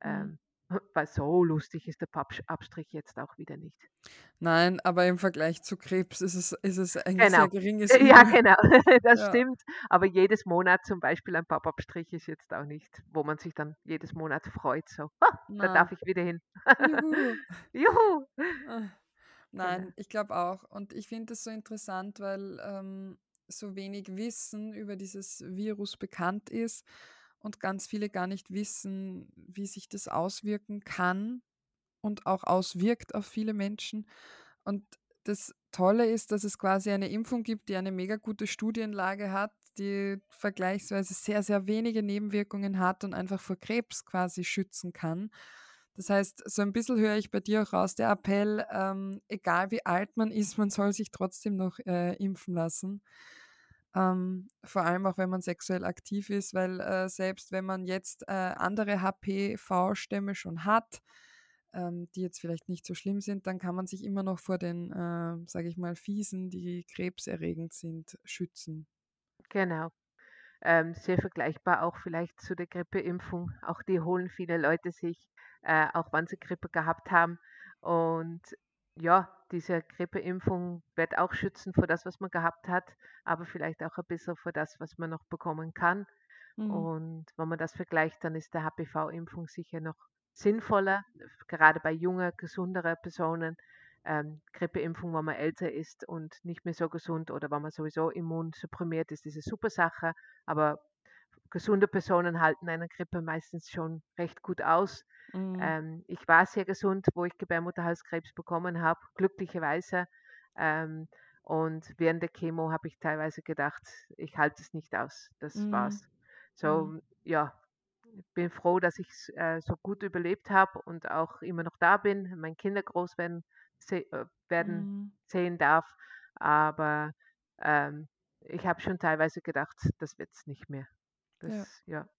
Mhm. 0.03 0.31
Ähm, 0.31 0.39
weil 0.93 1.07
so 1.07 1.43
lustig 1.43 1.87
ist 1.87 2.01
der 2.01 2.07
Pappabstrich 2.07 2.91
jetzt 2.91 3.17
auch 3.19 3.37
wieder 3.37 3.57
nicht. 3.57 3.89
Nein, 4.39 4.79
aber 4.83 5.05
im 5.07 5.17
Vergleich 5.17 5.63
zu 5.63 5.77
Krebs 5.77 6.21
ist 6.21 6.35
es, 6.35 6.51
ist 6.61 6.77
es 6.77 6.97
ein 6.97 7.17
Genau. 7.17 7.25
sehr 7.25 7.49
geringes 7.49 7.91
Äh, 7.91 7.99
Ja, 8.07 8.23
Übel. 8.23 8.31
genau, 8.31 8.55
das 9.03 9.19
Ja, 9.19 9.27
stimmt. 9.29 9.61
Aber 9.89 10.05
jedes 10.05 10.45
Monat 10.45 10.85
zum 10.85 10.99
Beispiel 10.99 11.35
ein 11.35 11.45
Pappabstrich 11.45 12.13
ist 12.13 12.27
jetzt 12.27 12.53
auch 12.53 12.65
nicht, 12.65 13.01
wo 13.11 13.23
man 13.23 13.37
sich 13.37 13.53
dann 13.53 13.75
jedes 13.83 14.13
Monat 14.13 14.45
freut, 14.47 14.87
so, 14.89 15.09
ah, 15.21 15.39
da 15.57 15.67
darf 15.69 15.91
ich 15.91 16.05
wieder 16.05 16.21
hin. 16.23 16.41
juhu. 16.79 17.35
Juhu! 17.73 18.25
Ah, 18.67 18.89
Genau. 19.51 19.63
Nein, 19.65 19.93
ich 19.95 20.09
glaube 20.09 20.35
auch. 20.35 20.63
Und 20.69 20.93
ich 20.93 21.07
finde 21.07 21.33
es 21.33 21.43
so 21.43 21.49
interessant, 21.49 22.19
weil 22.19 22.59
ähm, 22.63 23.17
so 23.47 23.75
wenig 23.75 24.15
Wissen 24.15 24.73
über 24.73 24.95
dieses 24.95 25.43
Virus 25.47 25.97
bekannt 25.97 26.49
ist 26.49 26.85
und 27.47 27.59
ganz 27.59 27.87
viele 27.87 28.09
gar 28.09 28.27
nicht 28.27 28.51
wissen, 28.51 29.31
wie 29.35 29.65
sich 29.65 29.89
das 29.89 30.07
auswirken 30.07 30.81
kann 30.81 31.41
und 32.01 32.25
auch 32.25 32.43
auswirkt 32.43 33.15
auf 33.15 33.25
viele 33.25 33.53
Menschen. 33.53 34.05
Und 34.63 34.83
das 35.23 35.55
Tolle 35.71 36.09
ist, 36.09 36.31
dass 36.31 36.43
es 36.43 36.57
quasi 36.57 36.91
eine 36.91 37.09
Impfung 37.09 37.43
gibt, 37.43 37.69
die 37.69 37.77
eine 37.77 37.91
mega 37.91 38.17
gute 38.17 38.47
Studienlage 38.47 39.31
hat, 39.31 39.51
die 39.77 40.17
vergleichsweise 40.29 41.13
sehr, 41.13 41.41
sehr 41.41 41.67
wenige 41.67 42.03
Nebenwirkungen 42.03 42.79
hat 42.79 43.03
und 43.05 43.13
einfach 43.13 43.39
vor 43.39 43.55
Krebs 43.55 44.05
quasi 44.05 44.43
schützen 44.43 44.91
kann. 44.91 45.29
Das 45.95 46.09
heißt, 46.09 46.43
so 46.45 46.61
ein 46.61 46.73
bisschen 46.73 46.99
höre 46.99 47.15
ich 47.15 47.31
bei 47.31 47.39
dir 47.39 47.63
auch 47.63 47.73
raus, 47.73 47.95
der 47.95 48.11
Appell, 48.11 48.65
ähm, 48.71 49.21
egal 49.29 49.71
wie 49.71 49.85
alt 49.85 50.15
man 50.17 50.31
ist, 50.31 50.57
man 50.57 50.69
soll 50.69 50.93
sich 50.93 51.11
trotzdem 51.11 51.55
noch 51.55 51.79
äh, 51.85 52.13
impfen 52.17 52.53
lassen. 52.53 53.01
Ähm, 53.95 54.47
vor 54.63 54.83
allem 54.83 55.05
auch, 55.05 55.17
wenn 55.17 55.29
man 55.29 55.41
sexuell 55.41 55.83
aktiv 55.83 56.29
ist, 56.29 56.53
weil 56.53 56.79
äh, 56.79 57.09
selbst 57.09 57.51
wenn 57.51 57.65
man 57.65 57.85
jetzt 57.85 58.23
äh, 58.27 58.31
andere 58.31 59.01
HPV-Stämme 59.01 60.35
schon 60.35 60.65
hat, 60.65 61.01
ähm, 61.73 62.09
die 62.15 62.21
jetzt 62.21 62.39
vielleicht 62.39 62.69
nicht 62.69 62.85
so 62.85 62.93
schlimm 62.93 63.21
sind, 63.21 63.47
dann 63.47 63.59
kann 63.59 63.75
man 63.75 63.87
sich 63.87 64.03
immer 64.03 64.23
noch 64.23 64.39
vor 64.39 64.57
den, 64.57 64.91
äh, 64.91 65.47
sage 65.47 65.67
ich 65.67 65.77
mal, 65.77 65.95
fiesen, 65.95 66.49
die 66.49 66.85
krebserregend 66.93 67.73
sind, 67.73 68.17
schützen. 68.23 68.87
Genau. 69.49 69.91
Ähm, 70.61 70.95
sehr 70.95 71.17
vergleichbar 71.19 71.83
auch 71.83 71.97
vielleicht 71.97 72.39
zu 72.41 72.55
der 72.55 72.67
Grippeimpfung. 72.67 73.51
Auch 73.61 73.83
die 73.83 73.99
holen 73.99 74.29
viele 74.29 74.57
Leute 74.57 74.91
sich, 74.91 75.27
äh, 75.61 75.87
auch 75.93 76.11
wenn 76.11 76.27
sie 76.27 76.37
Grippe 76.37 76.69
gehabt 76.69 77.11
haben. 77.11 77.39
Und 77.79 78.41
ja, 78.99 79.29
diese 79.51 79.81
Grippeimpfung 79.81 80.83
wird 80.95 81.17
auch 81.17 81.33
schützen 81.33 81.73
vor 81.73 81.87
das, 81.87 82.05
was 82.05 82.19
man 82.19 82.29
gehabt 82.29 82.67
hat, 82.67 82.95
aber 83.23 83.45
vielleicht 83.45 83.83
auch 83.83 83.97
ein 83.97 84.05
bisschen 84.07 84.35
vor 84.35 84.51
das, 84.51 84.79
was 84.79 84.97
man 84.97 85.09
noch 85.09 85.23
bekommen 85.25 85.73
kann. 85.73 86.05
Mhm. 86.57 86.71
Und 86.71 87.25
wenn 87.37 87.47
man 87.47 87.57
das 87.57 87.73
vergleicht, 87.73 88.23
dann 88.23 88.35
ist 88.35 88.53
der 88.53 88.63
HPV-Impfung 88.63 89.47
sicher 89.47 89.79
noch 89.79 89.95
sinnvoller, 90.33 91.03
gerade 91.47 91.79
bei 91.79 91.91
junger, 91.91 92.31
gesunderen 92.31 92.95
Personen. 93.01 93.57
Ähm, 94.05 94.41
Grippeimpfung, 94.53 95.13
wenn 95.13 95.25
man 95.25 95.35
älter 95.35 95.71
ist 95.71 96.07
und 96.07 96.33
nicht 96.43 96.63
mehr 96.63 96.73
so 96.73 96.87
gesund 96.87 97.29
oder 97.29 97.51
wenn 97.51 97.61
man 97.61 97.71
sowieso 97.71 98.09
immunsupprimiert 98.09 99.11
ist, 99.11 99.25
ist 99.25 99.35
eine 99.35 99.41
super 99.41 99.69
Sache. 99.69 100.13
Aber 100.45 100.79
gesunde 101.49 101.87
Personen 101.87 102.39
halten 102.41 102.69
eine 102.69 102.87
Grippe 102.87 103.21
meistens 103.21 103.69
schon 103.69 104.01
recht 104.17 104.41
gut 104.41 104.61
aus. 104.61 105.05
Mhm. 105.33 105.59
Ähm, 105.61 106.05
ich 106.07 106.27
war 106.27 106.45
sehr 106.45 106.65
gesund, 106.65 107.05
wo 107.13 107.25
ich 107.25 107.37
Gebärmutterhalskrebs 107.37 108.33
bekommen 108.33 108.81
habe, 108.81 108.99
glücklicherweise. 109.15 110.07
Ähm, 110.57 111.07
und 111.41 111.93
während 111.97 112.21
der 112.21 112.29
Chemo 112.29 112.71
habe 112.71 112.87
ich 112.87 112.99
teilweise 112.99 113.41
gedacht, 113.41 113.83
ich 114.17 114.37
halte 114.37 114.61
es 114.61 114.73
nicht 114.73 114.95
aus. 114.95 115.29
Das 115.39 115.55
mhm. 115.55 115.71
war's. 115.71 116.09
So, 116.55 116.87
mhm. 116.87 117.01
ja, 117.23 117.53
bin 118.33 118.49
froh, 118.49 118.79
dass 118.79 118.99
ich 118.99 119.07
es 119.09 119.29
äh, 119.35 119.61
so 119.61 119.75
gut 119.77 120.03
überlebt 120.03 120.49
habe 120.49 120.81
und 120.81 121.09
auch 121.09 121.41
immer 121.41 121.63
noch 121.63 121.77
da 121.79 121.97
bin, 121.97 122.37
meine 122.39 122.55
Kinder 122.55 122.81
groß 122.83 123.17
werden, 123.17 123.43
se 123.79 124.11
äh, 124.11 124.25
werden 124.49 124.75
mhm. 124.75 125.11
sehen 125.27 125.57
darf. 125.57 125.85
Aber 126.35 127.13
ähm, 127.59 128.07
ich 128.41 128.65
habe 128.65 128.81
schon 128.81 128.99
teilweise 128.99 129.41
gedacht, 129.41 129.77
das 129.99 130.17
wird 130.17 130.29
es 130.33 130.47
nicht 130.47 130.69
mehr. 130.69 130.87
Das, 131.39 131.83
ja. 131.85 131.99
ja. 131.99 132.09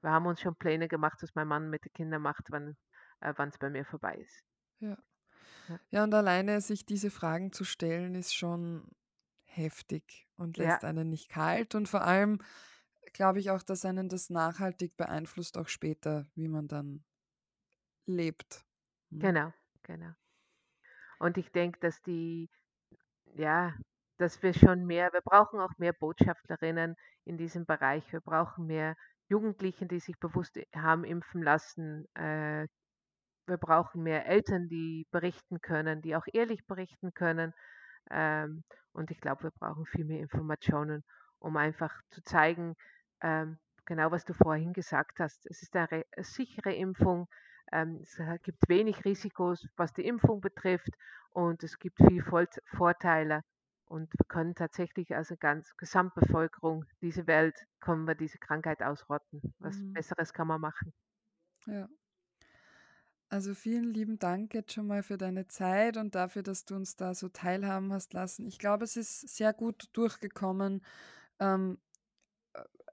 Wir 0.00 0.10
haben 0.10 0.26
uns 0.26 0.40
schon 0.40 0.56
Pläne 0.56 0.88
gemacht, 0.88 1.18
was 1.22 1.34
mein 1.34 1.46
Mann 1.46 1.70
mit 1.70 1.84
den 1.84 1.92
Kindern 1.92 2.22
macht, 2.22 2.50
wann 2.50 2.76
äh, 3.20 3.32
es 3.48 3.58
bei 3.58 3.70
mir 3.70 3.84
vorbei 3.84 4.14
ist. 4.16 4.42
Ja. 4.80 4.98
ja. 5.68 5.80
Ja, 5.90 6.04
und 6.04 6.14
alleine 6.14 6.60
sich 6.60 6.84
diese 6.84 7.10
Fragen 7.10 7.52
zu 7.52 7.64
stellen, 7.64 8.14
ist 8.14 8.34
schon 8.34 8.88
heftig 9.44 10.26
und 10.36 10.56
lässt 10.56 10.82
ja. 10.82 10.88
einen 10.88 11.08
nicht 11.08 11.28
kalt. 11.28 11.74
Und 11.74 11.88
vor 11.88 12.02
allem 12.02 12.40
glaube 13.12 13.38
ich 13.38 13.50
auch, 13.50 13.62
dass 13.62 13.84
einen 13.84 14.08
das 14.08 14.30
nachhaltig 14.30 14.96
beeinflusst, 14.96 15.56
auch 15.58 15.68
später, 15.68 16.26
wie 16.34 16.48
man 16.48 16.68
dann 16.68 17.04
lebt. 18.06 18.64
Hm. 19.10 19.20
Genau, 19.20 19.52
genau. 19.82 20.12
Und 21.18 21.38
ich 21.38 21.52
denke, 21.52 21.78
dass 21.80 22.02
die, 22.02 22.50
ja, 23.34 23.74
dass 24.22 24.40
wir 24.40 24.54
schon 24.54 24.86
mehr, 24.86 25.12
wir 25.12 25.20
brauchen 25.20 25.58
auch 25.58 25.76
mehr 25.78 25.92
Botschaftlerinnen 25.92 26.94
in 27.24 27.36
diesem 27.36 27.66
Bereich. 27.66 28.10
Wir 28.12 28.20
brauchen 28.20 28.66
mehr 28.66 28.96
Jugendlichen, 29.28 29.88
die 29.88 29.98
sich 29.98 30.16
bewusst 30.20 30.56
haben 30.76 31.04
impfen 31.04 31.42
lassen. 31.42 32.06
Äh, 32.14 32.68
wir 33.48 33.56
brauchen 33.56 34.04
mehr 34.04 34.26
Eltern, 34.26 34.68
die 34.68 35.08
berichten 35.10 35.60
können, 35.60 36.02
die 36.02 36.14
auch 36.14 36.26
ehrlich 36.32 36.64
berichten 36.68 37.12
können. 37.14 37.52
Ähm, 38.12 38.62
und 38.92 39.10
ich 39.10 39.20
glaube, 39.20 39.42
wir 39.44 39.50
brauchen 39.50 39.86
viel 39.86 40.04
mehr 40.04 40.20
Informationen, 40.20 41.02
um 41.40 41.56
einfach 41.56 41.92
zu 42.12 42.22
zeigen, 42.22 42.76
ähm, 43.22 43.58
genau 43.86 44.12
was 44.12 44.24
du 44.24 44.34
vorhin 44.34 44.72
gesagt 44.72 45.18
hast. 45.18 45.46
Es 45.46 45.62
ist 45.62 45.74
eine 45.74 46.04
sichere 46.18 46.72
Impfung. 46.72 47.28
Ähm, 47.72 47.98
es 48.02 48.20
gibt 48.44 48.68
wenig 48.68 49.04
Risikos, 49.04 49.66
was 49.76 49.92
die 49.92 50.06
Impfung 50.06 50.40
betrifft 50.40 50.94
und 51.30 51.64
es 51.64 51.76
gibt 51.80 51.98
viel 52.06 52.22
Vorteile. 52.76 53.42
Und 53.92 54.10
wir 54.14 54.24
können 54.26 54.54
tatsächlich 54.54 55.14
als 55.14 55.34
ganz 55.38 55.76
Gesamtbevölkerung 55.76 56.86
diese 57.02 57.26
Welt, 57.26 57.66
können 57.78 58.06
wir 58.06 58.14
diese 58.14 58.38
Krankheit 58.38 58.82
ausrotten. 58.82 59.54
Was 59.58 59.76
mhm. 59.76 59.92
Besseres 59.92 60.32
kann 60.32 60.46
man 60.46 60.62
machen. 60.62 60.94
Ja. 61.66 61.90
Also 63.28 63.52
vielen 63.52 63.92
lieben 63.92 64.18
Dank 64.18 64.54
jetzt 64.54 64.72
schon 64.72 64.86
mal 64.86 65.02
für 65.02 65.18
deine 65.18 65.46
Zeit 65.46 65.98
und 65.98 66.14
dafür, 66.14 66.42
dass 66.42 66.64
du 66.64 66.74
uns 66.74 66.96
da 66.96 67.14
so 67.14 67.28
teilhaben 67.28 67.92
hast 67.92 68.14
lassen. 68.14 68.46
Ich 68.46 68.58
glaube, 68.58 68.84
es 68.84 68.96
ist 68.96 69.28
sehr 69.28 69.52
gut 69.52 69.90
durchgekommen, 69.92 70.82
ähm, 71.38 71.78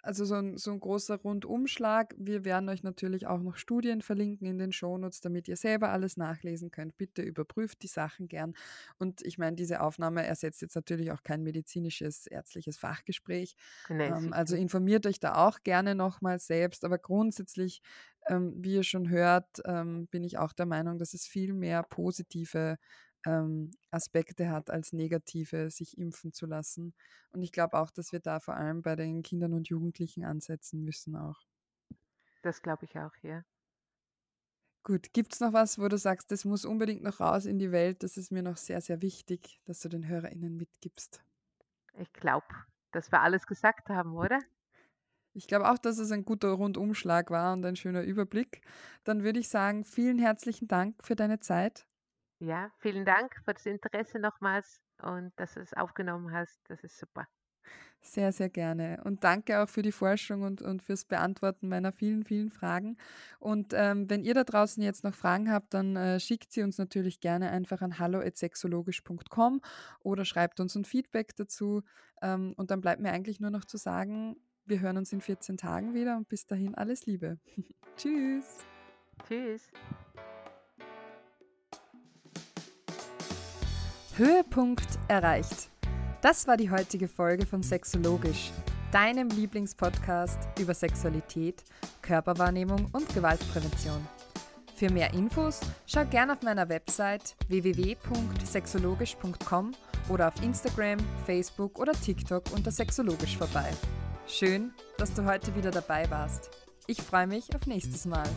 also 0.02 0.26
so 0.26 0.36
ein, 0.36 0.58
so 0.58 0.72
ein 0.72 0.80
großer 0.80 1.18
Rundumschlag. 1.18 2.16
Wir 2.18 2.46
werden 2.46 2.70
euch 2.70 2.84
natürlich 2.84 3.28
auch 3.28 3.42
noch 3.42 3.58
Studien 3.58 4.02
verlinken 4.02 4.48
in 4.48 4.58
den 4.58 4.72
Shownotes, 4.72 5.22
damit 5.22 5.48
ihr 5.48 5.58
selber 5.58 5.90
alles 5.90 6.18
nachlesen 6.18 6.72
könnt. 6.72 6.98
Bitte 6.98 7.22
überprüft 7.22 7.82
die 7.84 7.88
Sachen 7.88 8.28
gern. 8.28 8.54
Und 8.98 9.22
ich 9.26 9.38
meine, 9.38 9.56
diese 9.56 9.82
Aufnahme 9.82 10.26
ersetzt 10.26 10.62
jetzt 10.62 10.76
natürlich 10.76 11.12
auch 11.12 11.24
kein 11.24 11.44
medizinisches, 11.44 12.28
ärztliches 12.28 12.78
Fachgespräch. 12.78 13.56
Ähm, 13.90 14.34
also 14.34 14.56
informiert 14.56 15.06
euch 15.06 15.20
da 15.20 15.48
auch 15.48 15.60
gerne 15.64 15.96
nochmal 15.96 16.40
selbst. 16.40 16.86
Aber 16.86 16.98
grundsätzlich, 16.98 17.82
ähm, 18.28 18.54
wie 18.58 18.76
ihr 18.76 18.84
schon 18.84 19.10
hört, 19.10 19.62
ähm, 19.66 20.08
bin 20.08 20.24
ich 20.24 20.38
auch 20.38 20.54
der 20.54 20.66
Meinung, 20.66 20.98
dass 20.98 21.14
es 21.14 21.28
viel 21.28 21.54
mehr 21.54 21.84
positive 21.84 22.78
ähm, 23.26 23.72
Aspekte 23.92 24.50
hat 24.50 24.70
als 24.70 24.94
negative, 24.94 25.70
sich 25.70 25.98
impfen 25.98 26.34
zu 26.34 26.46
lassen. 26.46 26.94
Und 27.32 27.42
ich 27.42 27.52
glaube 27.52 27.80
auch, 27.80 27.92
dass 27.92 28.12
wir 28.12 28.20
da 28.20 28.40
vor 28.40 28.56
allem 28.56 28.82
bei 28.82 28.96
den 28.96 29.22
Kindern 29.22 29.54
und 29.54 29.70
Jugendlichen 29.70 30.24
ansetzen 30.24 30.84
müssen 30.84 31.16
auch. 31.16 31.42
Das 32.42 32.62
glaube 32.62 32.86
ich 32.86 32.98
auch, 32.98 33.16
ja. 33.22 33.44
Gut, 34.84 35.12
gibt 35.14 35.34
es 35.34 35.40
noch 35.40 35.54
was, 35.54 35.78
wo 35.78 35.88
du 35.88 35.98
sagst, 35.98 36.32
das 36.32 36.46
muss 36.46 36.66
unbedingt 36.66 37.04
noch 37.04 37.20
raus 37.20 37.46
in 37.46 37.60
die 37.60 37.72
Welt? 37.72 38.02
Das 38.02 38.18
ist 38.18 38.32
mir 38.32 38.42
noch 38.42 38.58
sehr, 38.58 38.82
sehr 38.82 39.02
wichtig, 39.02 39.60
dass 39.66 39.82
du 39.82 39.90
den 39.90 40.08
HörerInnen 40.08 40.56
mitgibst. 40.56 41.22
Ich 41.94 42.12
glaube, 42.14 42.48
dass 42.92 43.12
wir 43.12 43.22
alles 43.22 43.46
gesagt 43.46 43.90
haben, 43.90 44.16
oder? 44.16 44.40
Ich 45.34 45.48
glaube 45.48 45.70
auch, 45.70 45.78
dass 45.78 46.00
es 46.00 46.12
ein 46.12 46.26
guter 46.26 46.50
Rundumschlag 46.50 47.30
war 47.30 47.54
und 47.54 47.66
ein 47.66 47.76
schöner 47.76 48.04
Überblick. 48.04 48.62
Dann 49.04 49.24
würde 49.24 49.40
ich 49.40 49.50
sagen, 49.50 49.86
vielen 49.86 50.18
herzlichen 50.18 50.68
Dank 50.68 50.96
für 51.06 51.16
deine 51.16 51.40
Zeit 51.40 51.86
ja, 52.40 52.72
vielen 52.80 53.06
Dank 53.06 53.36
für 53.46 53.54
das 53.54 53.66
Interesse 53.66 54.20
nochmals 54.20 54.82
und 55.02 55.32
dass 55.38 55.54
du 55.54 55.62
es 55.62 55.74
aufgenommen 55.74 56.32
hast. 56.34 56.60
Das 56.70 56.84
ist 56.84 56.98
super. 56.98 57.28
Sehr, 58.02 58.32
sehr 58.32 58.50
gerne. 58.50 59.02
Und 59.04 59.26
danke 59.26 59.62
auch 59.62 59.68
für 59.68 59.82
die 59.82 59.92
Forschung 59.92 60.44
und, 60.44 60.62
und 60.62 60.82
fürs 60.82 61.04
Beantworten 61.04 61.68
meiner 61.68 61.92
vielen, 61.92 62.24
vielen 62.24 62.50
Fragen. 62.50 62.98
Und 63.40 63.74
ähm, 63.76 64.10
wenn 64.10 64.24
ihr 64.24 64.34
da 64.34 64.46
draußen 64.46 64.82
jetzt 64.82 65.04
noch 65.04 65.14
Fragen 65.14 65.52
habt, 65.52 65.74
dann 65.74 65.98
äh, 65.98 66.20
schickt 66.20 66.54
sie 66.54 66.64
uns 66.64 66.78
natürlich 66.78 67.20
gerne 67.20 67.52
einfach 67.52 67.82
an 67.82 68.00
hallo.sexologisch.com 68.00 69.62
oder 70.00 70.24
schreibt 70.24 70.62
uns 70.62 70.76
ein 70.76 70.86
Feedback 70.86 71.36
dazu. 71.36 71.84
Ähm, 72.22 72.54
und 72.56 72.72
dann 72.72 72.80
bleibt 72.80 73.02
mir 73.02 73.12
eigentlich 73.12 73.42
nur 73.42 73.52
noch 73.52 73.66
zu 73.66 73.76
sagen, 73.76 74.38
wir 74.66 74.80
hören 74.80 74.98
uns 74.98 75.12
in 75.12 75.20
14 75.20 75.58
Tagen 75.58 75.94
wieder 75.94 76.16
und 76.16 76.30
bis 76.30 76.46
dahin 76.46 76.76
alles 76.76 77.06
Liebe. 77.06 77.38
Tschüss. 77.98 78.66
Tschüss. 79.28 79.70
Höhepunkt 84.20 84.88
erreicht. 85.08 85.72
Das 86.22 86.46
war 86.46 86.58
die 86.58 86.70
heutige 86.70 87.08
Folge 87.08 87.46
von 87.46 87.64
Sexologisch, 87.64 88.52
deinem 88.92 89.30
Lieblingspodcast 89.30 90.40
über 90.60 90.74
Sexualität, 90.74 91.64
Körperwahrnehmung 92.02 92.90
und 92.92 93.08
Gewaltprävention. 93.14 94.06
Für 94.76 94.92
mehr 94.92 95.14
Infos 95.14 95.62
schau 95.86 96.04
gerne 96.04 96.34
auf 96.34 96.42
meiner 96.42 96.68
Website 96.68 97.38
www.sexologisch.com 97.48 99.72
oder 100.10 100.28
auf 100.28 100.44
Instagram, 100.44 101.00
Facebook 101.26 101.80
oder 101.80 101.94
TikTok 101.94 102.44
unter 102.54 102.72
Sexologisch 102.72 103.38
vorbei. 103.38 103.72
Schön, 104.28 104.74
dass 104.98 105.14
du 105.14 105.24
heute 105.24 105.56
wieder 105.56 105.72
dabei 105.72 106.12
warst. 106.12 106.50
Ich 106.88 107.02
freue 107.02 107.28
mich 107.28 107.56
auf 107.56 107.66
nächstes 107.68 108.06
Mal. 108.06 108.28